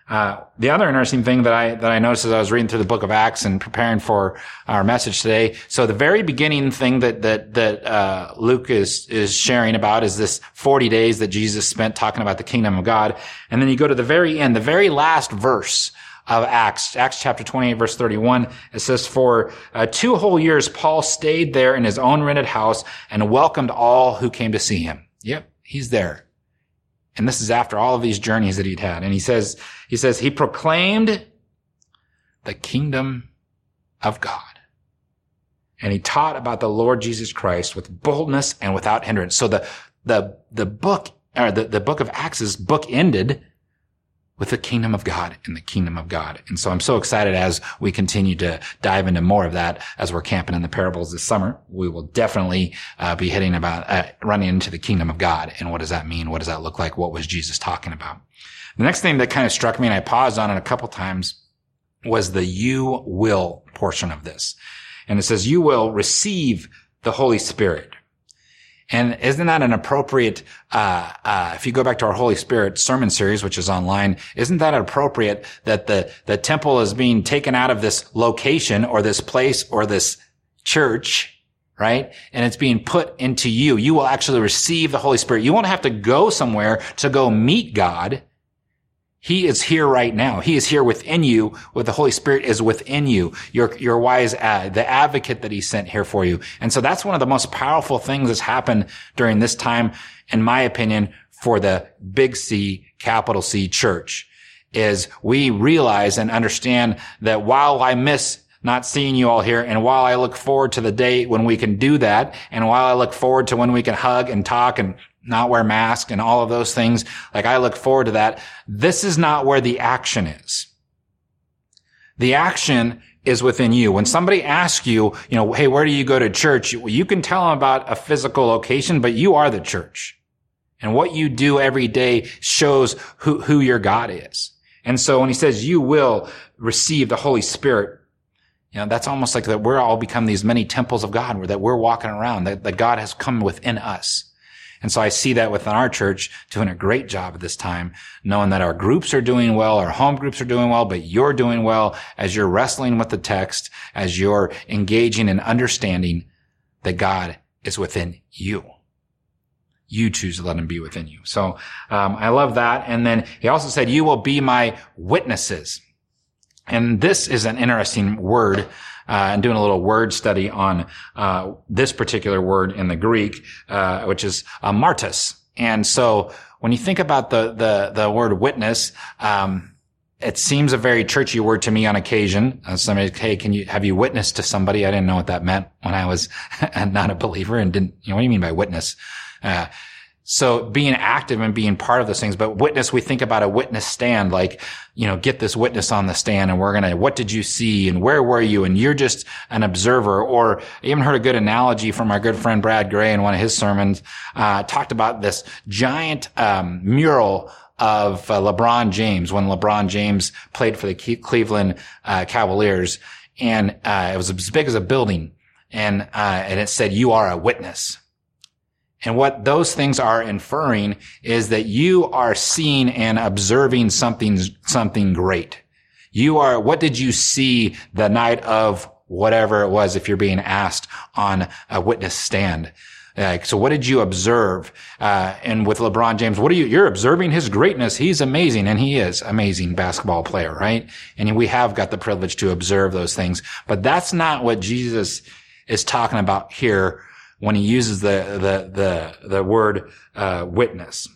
Uh, 0.09 0.43
the 0.57 0.71
other 0.71 0.87
interesting 0.87 1.23
thing 1.23 1.43
that 1.43 1.53
I 1.53 1.75
that 1.75 1.91
I 1.91 1.99
noticed 1.99 2.25
as 2.25 2.31
I 2.31 2.39
was 2.39 2.51
reading 2.51 2.67
through 2.67 2.79
the 2.79 2.85
book 2.85 3.03
of 3.03 3.11
Acts 3.11 3.45
and 3.45 3.61
preparing 3.61 3.99
for 3.99 4.39
our 4.67 4.83
message 4.83 5.21
today. 5.21 5.55
So 5.67 5.85
the 5.85 5.93
very 5.93 6.23
beginning 6.23 6.71
thing 6.71 6.99
that 6.99 7.21
that 7.21 7.53
that 7.53 7.85
uh, 7.85 8.33
Luke 8.35 8.71
is 8.71 9.07
is 9.07 9.35
sharing 9.35 9.75
about 9.75 10.03
is 10.03 10.17
this 10.17 10.41
forty 10.55 10.89
days 10.89 11.19
that 11.19 11.27
Jesus 11.27 11.67
spent 11.67 11.95
talking 11.95 12.23
about 12.23 12.39
the 12.39 12.43
kingdom 12.43 12.75
of 12.75 12.85
God, 12.85 13.17
and 13.51 13.61
then 13.61 13.69
you 13.69 13.75
go 13.75 13.87
to 13.87 13.93
the 13.93 14.03
very 14.03 14.39
end, 14.39 14.55
the 14.55 14.59
very 14.59 14.89
last 14.89 15.31
verse 15.31 15.91
of 16.25 16.43
Acts, 16.43 16.95
Acts 16.95 17.21
chapter 17.21 17.43
28, 17.43 17.73
verse 17.73 17.97
31. 17.97 18.47
It 18.71 18.79
says, 18.79 19.07
for 19.07 19.51
uh, 19.73 19.87
two 19.87 20.15
whole 20.15 20.39
years, 20.39 20.69
Paul 20.69 21.01
stayed 21.01 21.53
there 21.53 21.75
in 21.75 21.83
his 21.83 21.97
own 21.97 22.21
rented 22.21 22.45
house 22.45 22.83
and 23.09 23.31
welcomed 23.31 23.71
all 23.71 24.13
who 24.13 24.29
came 24.29 24.51
to 24.51 24.59
see 24.59 24.83
him. 24.83 25.07
Yep, 25.23 25.49
he's 25.63 25.89
there. 25.89 26.28
And 27.19 27.27
this 27.27 27.41
is 27.41 27.51
after 27.51 27.77
all 27.77 27.95
of 27.95 28.01
these 28.01 28.17
journeys 28.17 28.55
that 28.55 28.65
he'd 28.65 28.79
had. 28.79 29.03
And 29.03 29.11
he 29.11 29.19
says, 29.19 29.59
he 29.89 29.97
says, 29.97 30.19
he 30.19 30.31
proclaimed 30.31 31.25
the 32.45 32.53
kingdom 32.53 33.27
of 34.01 34.21
God. 34.21 34.41
And 35.81 35.91
he 35.91 35.99
taught 35.99 36.37
about 36.37 36.61
the 36.61 36.69
Lord 36.69 37.01
Jesus 37.01 37.33
Christ 37.33 37.75
with 37.75 38.01
boldness 38.01 38.55
and 38.61 38.73
without 38.73 39.03
hindrance. 39.03 39.35
So 39.35 39.49
the, 39.49 39.67
the, 40.05 40.37
the 40.49 40.65
book, 40.65 41.09
or 41.35 41.51
the, 41.51 41.65
the 41.65 41.81
book 41.81 41.99
of 41.99 42.09
Acts 42.13 42.39
is 42.39 42.55
book 42.55 42.85
ended 42.87 43.43
with 44.39 44.49
the 44.49 44.57
kingdom 44.57 44.95
of 44.95 45.03
God 45.03 45.37
and 45.45 45.55
the 45.55 45.61
kingdom 45.61 45.97
of 45.97 46.07
God. 46.07 46.41
And 46.47 46.57
so 46.57 46.71
I'm 46.71 46.79
so 46.79 46.97
excited 46.97 47.35
as 47.35 47.61
we 47.79 47.91
continue 47.91 48.35
to 48.37 48.59
dive 48.81 49.07
into 49.07 49.21
more 49.21 49.45
of 49.45 49.53
that 49.53 49.83
as 49.97 50.11
we're 50.11 50.21
camping 50.21 50.55
in 50.55 50.61
the 50.61 50.69
parables 50.69 51.11
this 51.11 51.23
summer. 51.23 51.59
We 51.67 51.89
will 51.89 52.03
definitely 52.03 52.73
uh, 52.97 53.15
be 53.15 53.29
hitting 53.29 53.53
about 53.53 53.89
uh, 53.89 54.07
running 54.23 54.49
into 54.49 54.71
the 54.71 54.79
kingdom 54.79 55.09
of 55.09 55.17
God. 55.17 55.53
And 55.59 55.71
what 55.71 55.79
does 55.79 55.89
that 55.89 56.07
mean? 56.07 56.29
What 56.29 56.39
does 56.39 56.47
that 56.47 56.61
look 56.61 56.79
like? 56.79 56.97
What 56.97 57.11
was 57.11 57.27
Jesus 57.27 57.59
talking 57.59 57.93
about? 57.93 58.21
The 58.77 58.83
next 58.83 59.01
thing 59.01 59.17
that 59.17 59.29
kind 59.29 59.45
of 59.45 59.51
struck 59.51 59.79
me 59.79 59.87
and 59.87 59.93
I 59.93 59.99
paused 59.99 60.39
on 60.39 60.49
it 60.49 60.57
a 60.57 60.61
couple 60.61 60.87
times 60.87 61.43
was 62.05 62.31
the 62.31 62.45
you 62.45 63.03
will 63.05 63.65
portion 63.73 64.09
of 64.11 64.23
this. 64.23 64.55
And 65.07 65.19
it 65.19 65.23
says, 65.23 65.47
you 65.47 65.59
will 65.59 65.91
receive 65.91 66.69
the 67.03 67.11
Holy 67.11 67.39
Spirit. 67.39 67.91
And 68.91 69.17
isn't 69.21 69.45
that 69.45 69.61
an 69.61 69.71
appropriate, 69.71 70.41
uh, 70.71 71.11
uh, 71.23 71.51
if 71.55 71.65
you 71.65 71.71
go 71.71 71.83
back 71.83 71.99
to 71.99 72.05
our 72.07 72.13
Holy 72.13 72.35
Spirit 72.35 72.79
sermon 72.79 73.09
series, 73.09 73.43
which 73.43 73.57
is 73.57 73.69
online, 73.69 74.17
isn't 74.35 74.57
that 74.57 74.73
appropriate 74.73 75.45
that 75.65 75.85
the, 75.87 76.11
the 76.25 76.37
temple 76.37 76.79
is 76.79 76.93
being 76.93 77.23
taken 77.23 77.53
out 77.53 77.69
of 77.69 77.81
this 77.81 78.09
location 78.15 78.85
or 78.85 79.01
this 79.01 79.21
place 79.21 79.69
or 79.69 79.85
this 79.85 80.17
church, 80.63 81.39
right? 81.77 82.13
And 82.33 82.45
it's 82.45 82.57
being 82.57 82.83
put 82.83 83.19
into 83.19 83.49
you. 83.49 83.77
You 83.77 83.93
will 83.93 84.07
actually 84.07 84.41
receive 84.41 84.91
the 84.91 84.97
Holy 84.97 85.19
Spirit. 85.19 85.43
You 85.43 85.53
won't 85.53 85.67
have 85.67 85.81
to 85.81 85.91
go 85.91 86.31
somewhere 86.31 86.81
to 86.97 87.09
go 87.09 87.29
meet 87.29 87.75
God. 87.75 88.23
He 89.21 89.47
is 89.47 89.61
here 89.61 89.85
right 89.85 90.15
now. 90.15 90.39
He 90.39 90.55
is 90.55 90.65
here 90.67 90.83
within 90.83 91.23
you. 91.23 91.53
With 91.73 91.85
the 91.85 91.91
Holy 91.91 92.11
Spirit 92.11 92.45
is 92.45 92.61
within 92.61 93.05
you. 93.05 93.33
Your, 93.51 93.75
your 93.77 93.99
wise, 93.99 94.33
uh, 94.33 94.69
the 94.69 94.89
advocate 94.89 95.41
that 95.41 95.51
he 95.51 95.59
sent 95.59 95.89
here 95.89 96.05
for 96.05 96.23
you. 96.23 96.39
And 96.61 96.71
so 96.71 96.79
that's 96.79 97.03
one 97.03 97.15
of 97.15 97.19
the 97.19 97.25
most 97.25 97.51
powerful 97.51 97.99
things 97.99 98.29
that's 98.29 98.39
happened 98.39 98.87
during 99.17 99.39
this 99.39 99.55
time, 99.55 99.91
in 100.29 100.41
my 100.41 100.61
opinion, 100.61 101.13
for 101.31 101.59
the 101.59 101.87
big 102.13 102.35
C, 102.37 102.85
capital 102.97 103.41
C 103.41 103.67
church 103.67 104.27
is 104.71 105.07
we 105.21 105.49
realize 105.49 106.17
and 106.17 106.29
understand 106.29 106.97
that 107.21 107.43
while 107.43 107.81
I 107.81 107.95
miss 107.95 108.39
not 108.61 108.85
seeing 108.85 109.15
you 109.15 109.29
all 109.29 109.41
here. 109.41 109.61
And 109.61 109.83
while 109.83 110.05
I 110.05 110.15
look 110.15 110.35
forward 110.35 110.73
to 110.73 110.81
the 110.81 110.91
day 110.91 111.25
when 111.25 111.45
we 111.45 111.57
can 111.57 111.77
do 111.77 111.97
that, 111.99 112.35
and 112.51 112.67
while 112.67 112.85
I 112.85 112.93
look 112.93 113.13
forward 113.13 113.47
to 113.47 113.57
when 113.57 113.71
we 113.71 113.83
can 113.83 113.95
hug 113.95 114.29
and 114.29 114.45
talk 114.45 114.79
and 114.79 114.95
not 115.29 115.49
wear 115.49 115.63
masks 115.63 116.11
and 116.11 116.19
all 116.19 116.43
of 116.43 116.49
those 116.49 116.73
things. 116.73 117.05
Like 117.33 117.45
I 117.45 117.57
look 117.57 117.75
forward 117.75 118.05
to 118.05 118.11
that. 118.11 118.41
This 118.67 119.03
is 119.03 119.17
not 119.17 119.45
where 119.45 119.61
the 119.61 119.79
action 119.79 120.27
is. 120.27 120.67
The 122.17 122.33
action 122.35 123.01
is 123.23 123.43
within 123.43 123.71
you. 123.71 123.91
When 123.91 124.05
somebody 124.05 124.43
asks 124.43 124.87
you, 124.87 125.15
you 125.29 125.35
know, 125.35 125.53
hey, 125.53 125.67
where 125.67 125.85
do 125.85 125.91
you 125.91 126.03
go 126.03 126.19
to 126.19 126.29
church? 126.29 126.73
You 126.73 127.05
can 127.05 127.21
tell 127.21 127.47
them 127.47 127.57
about 127.57 127.91
a 127.91 127.95
physical 127.95 128.47
location, 128.47 129.01
but 129.01 129.13
you 129.13 129.35
are 129.35 129.49
the 129.49 129.61
church. 129.61 130.19
And 130.81 130.93
what 130.93 131.13
you 131.13 131.29
do 131.29 131.59
every 131.59 131.87
day 131.87 132.23
shows 132.39 132.95
who, 133.17 133.41
who 133.41 133.59
your 133.59 133.79
God 133.79 134.09
is. 134.09 134.51
And 134.85 134.99
so 134.99 135.19
when 135.19 135.29
he 135.29 135.35
says 135.35 135.67
you 135.67 135.81
will 135.81 136.29
receive 136.57 137.09
the 137.09 137.17
Holy 137.17 137.41
Spirit, 137.41 137.99
you 138.71 138.79
know, 138.79 138.85
that's 138.85 139.07
almost 139.07 139.35
like 139.35 139.45
that 139.45 139.61
we're 139.61 139.79
all 139.79 139.97
become 139.97 140.25
these 140.25 140.43
many 140.43 140.63
temples 140.65 141.03
of 141.03 141.11
God, 141.11 141.37
where 141.37 141.47
that 141.47 141.59
we're 141.59 141.75
walking 141.75 142.11
around, 142.11 142.45
that, 142.45 142.63
that 142.63 142.77
God 142.77 142.99
has 142.99 143.13
come 143.13 143.41
within 143.41 143.77
us. 143.77 144.28
And 144.81 144.91
so 144.91 145.01
I 145.01 145.09
see 145.09 145.33
that 145.33 145.51
within 145.51 145.73
our 145.73 145.89
church 145.89 146.31
doing 146.49 146.69
a 146.69 146.75
great 146.75 147.07
job 147.07 147.33
at 147.33 147.41
this 147.41 147.55
time, 147.55 147.93
knowing 148.23 148.49
that 148.51 148.61
our 148.61 148.73
groups 148.73 149.13
are 149.13 149.21
doing 149.21 149.55
well, 149.55 149.77
our 149.77 149.89
home 149.89 150.15
groups 150.15 150.39
are 150.39 150.45
doing 150.45 150.69
well, 150.69 150.85
but 150.85 151.03
you're 151.03 151.33
doing 151.33 151.63
well 151.63 151.97
as 152.17 152.35
you're 152.35 152.47
wrestling 152.47 152.97
with 152.97 153.09
the 153.09 153.17
text, 153.17 153.69
as 153.93 154.19
you're 154.19 154.51
engaging 154.67 155.29
and 155.29 155.41
understanding 155.41 156.25
that 156.83 156.93
God 156.93 157.37
is 157.63 157.77
within 157.77 158.21
you. 158.31 158.63
You 159.87 160.09
choose 160.09 160.37
to 160.37 160.43
let 160.43 160.57
him 160.57 160.67
be 160.67 160.79
within 160.79 161.07
you. 161.07 161.19
So, 161.23 161.57
um, 161.89 162.15
I 162.15 162.29
love 162.29 162.55
that. 162.55 162.85
And 162.87 163.05
then 163.05 163.25
he 163.39 163.47
also 163.47 163.69
said, 163.69 163.89
you 163.89 164.03
will 164.03 164.17
be 164.17 164.39
my 164.39 164.77
witnesses. 164.95 165.81
And 166.67 167.01
this 167.01 167.27
is 167.27 167.45
an 167.45 167.57
interesting 167.57 168.15
word. 168.17 168.67
Uh, 169.09 169.31
and 169.31 169.41
doing 169.41 169.57
a 169.57 169.61
little 169.61 169.81
word 169.81 170.13
study 170.13 170.51
on 170.51 170.85
uh, 171.15 171.51
this 171.67 171.91
particular 171.91 172.39
word 172.39 172.71
in 172.71 172.89
the 172.89 172.95
Greek, 172.95 173.43
uh, 173.67 174.03
which 174.03 174.23
is 174.23 174.43
martus. 174.63 175.35
And 175.57 175.85
so 175.85 176.31
when 176.59 176.71
you 176.71 176.77
think 176.77 176.99
about 176.99 177.31
the 177.31 177.53
the 177.53 177.91
the 177.93 178.11
word 178.11 178.39
witness, 178.39 178.91
um, 179.19 179.75
it 180.19 180.37
seems 180.37 180.73
a 180.73 180.77
very 180.77 181.05
churchy 181.05 181.39
word 181.39 181.61
to 181.63 181.71
me 181.71 181.85
on 181.85 181.95
occasion. 181.95 182.61
Uh, 182.67 182.75
somebody, 182.75 183.09
hey, 183.17 183.35
can 183.35 183.53
you 183.53 183.65
have 183.65 183.85
you 183.85 183.95
witnessed 183.95 184.35
to 184.35 184.43
somebody? 184.43 184.85
I 184.85 184.91
didn't 184.91 185.07
know 185.07 185.15
what 185.15 185.27
that 185.27 185.43
meant 185.43 185.67
when 185.81 185.93
I 185.93 186.05
was 186.05 186.29
not 186.75 187.09
a 187.09 187.15
believer 187.15 187.57
and 187.57 187.71
didn't. 187.71 187.95
You 188.03 188.11
know, 188.11 188.15
what 188.15 188.21
do 188.21 188.23
you 188.25 188.29
mean 188.29 188.41
by 188.41 188.51
witness? 188.51 188.95
Uh, 189.41 189.67
so 190.31 190.63
being 190.63 190.93
active 190.93 191.41
and 191.41 191.55
being 191.55 191.75
part 191.75 192.01
of 192.01 192.07
those 192.07 192.19
things, 192.19 192.35
but 192.35 192.57
witness, 192.57 192.93
we 192.93 193.01
think 193.01 193.23
about 193.23 193.41
a 193.41 193.49
witness 193.49 193.83
stand, 193.83 194.31
like, 194.31 194.61
you 194.93 195.07
know, 195.07 195.17
get 195.17 195.39
this 195.39 195.57
witness 195.57 195.91
on 195.91 196.05
the 196.05 196.13
stand 196.13 196.51
and 196.51 196.59
we're 196.59 196.71
going 196.71 196.83
to, 196.83 196.93
what 196.95 197.15
did 197.15 197.31
you 197.31 197.41
see 197.41 197.89
and 197.89 197.99
where 197.99 198.21
were 198.21 198.39
you? 198.39 198.63
And 198.63 198.77
you're 198.77 198.93
just 198.93 199.25
an 199.49 199.63
observer 199.63 200.21
or 200.21 200.61
I 200.61 200.65
even 200.83 201.01
heard 201.01 201.15
a 201.15 201.19
good 201.19 201.33
analogy 201.33 201.91
from 201.91 202.11
our 202.11 202.19
good 202.19 202.35
friend 202.35 202.61
Brad 202.61 202.91
Gray 202.91 203.11
in 203.11 203.23
one 203.23 203.33
of 203.33 203.39
his 203.39 203.57
sermons, 203.57 204.03
uh, 204.35 204.61
talked 204.61 204.91
about 204.91 205.23
this 205.23 205.43
giant, 205.67 206.29
um, 206.37 206.81
mural 206.83 207.51
of 207.79 208.29
uh, 208.29 208.39
LeBron 208.39 208.91
James 208.91 209.33
when 209.33 209.45
LeBron 209.45 209.87
James 209.87 210.31
played 210.53 210.77
for 210.77 210.85
the 210.85 210.93
Cleveland 210.93 211.73
uh, 212.05 212.25
Cavaliers, 212.25 212.99
and 213.39 213.75
uh, 213.83 214.11
it 214.13 214.17
was 214.17 214.29
as 214.29 214.51
big 214.51 214.67
as 214.67 214.75
a 214.75 214.81
building, 214.81 215.31
and 215.71 216.01
uh, 216.01 216.43
and 216.45 216.59
it 216.59 216.67
said, 216.67 216.93
"You 216.93 217.13
are 217.13 217.31
a 217.31 217.37
witness." 217.37 217.97
And 219.03 219.15
what 219.15 219.45
those 219.45 219.73
things 219.73 219.99
are 219.99 220.21
inferring 220.21 220.97
is 221.23 221.49
that 221.49 221.65
you 221.65 222.05
are 222.11 222.35
seeing 222.35 222.89
and 222.89 223.17
observing 223.17 223.91
something, 223.91 224.37
something 224.65 225.13
great. 225.13 225.61
You 226.11 226.39
are, 226.39 226.59
what 226.59 226.79
did 226.79 226.97
you 226.97 227.11
see 227.11 227.77
the 227.93 228.09
night 228.09 228.43
of 228.43 228.89
whatever 229.07 229.63
it 229.63 229.69
was 229.69 229.95
if 229.95 230.07
you're 230.07 230.17
being 230.17 230.39
asked 230.39 230.87
on 231.15 231.47
a 231.69 231.79
witness 231.79 232.13
stand? 232.13 232.71
Like, 233.15 233.45
so 233.45 233.57
what 233.57 233.69
did 233.69 233.85
you 233.85 234.01
observe? 234.01 234.71
Uh, 234.99 235.35
and 235.43 235.65
with 235.65 235.79
LeBron 235.79 236.17
James, 236.17 236.39
what 236.39 236.51
are 236.51 236.55
you, 236.55 236.65
you're 236.65 236.87
observing 236.87 237.31
his 237.31 237.49
greatness. 237.49 237.97
He's 237.97 238.21
amazing 238.21 238.67
and 238.67 238.79
he 238.79 238.97
is 238.97 239.21
amazing 239.21 239.75
basketball 239.75 240.23
player, 240.23 240.53
right? 240.53 240.89
And 241.17 241.35
we 241.35 241.47
have 241.47 241.75
got 241.75 241.91
the 241.91 241.97
privilege 241.97 242.37
to 242.37 242.51
observe 242.51 242.91
those 242.91 243.15
things, 243.15 243.41
but 243.67 243.83
that's 243.83 244.13
not 244.13 244.43
what 244.43 244.59
Jesus 244.59 245.21
is 245.67 245.83
talking 245.83 246.19
about 246.19 246.53
here 246.53 247.03
when 247.39 247.55
he 247.55 247.61
uses 247.61 248.01
the 248.01 248.37
the 248.39 249.17
the 249.21 249.27
the 249.27 249.43
word 249.43 249.89
uh, 250.15 250.45
witness. 250.47 251.07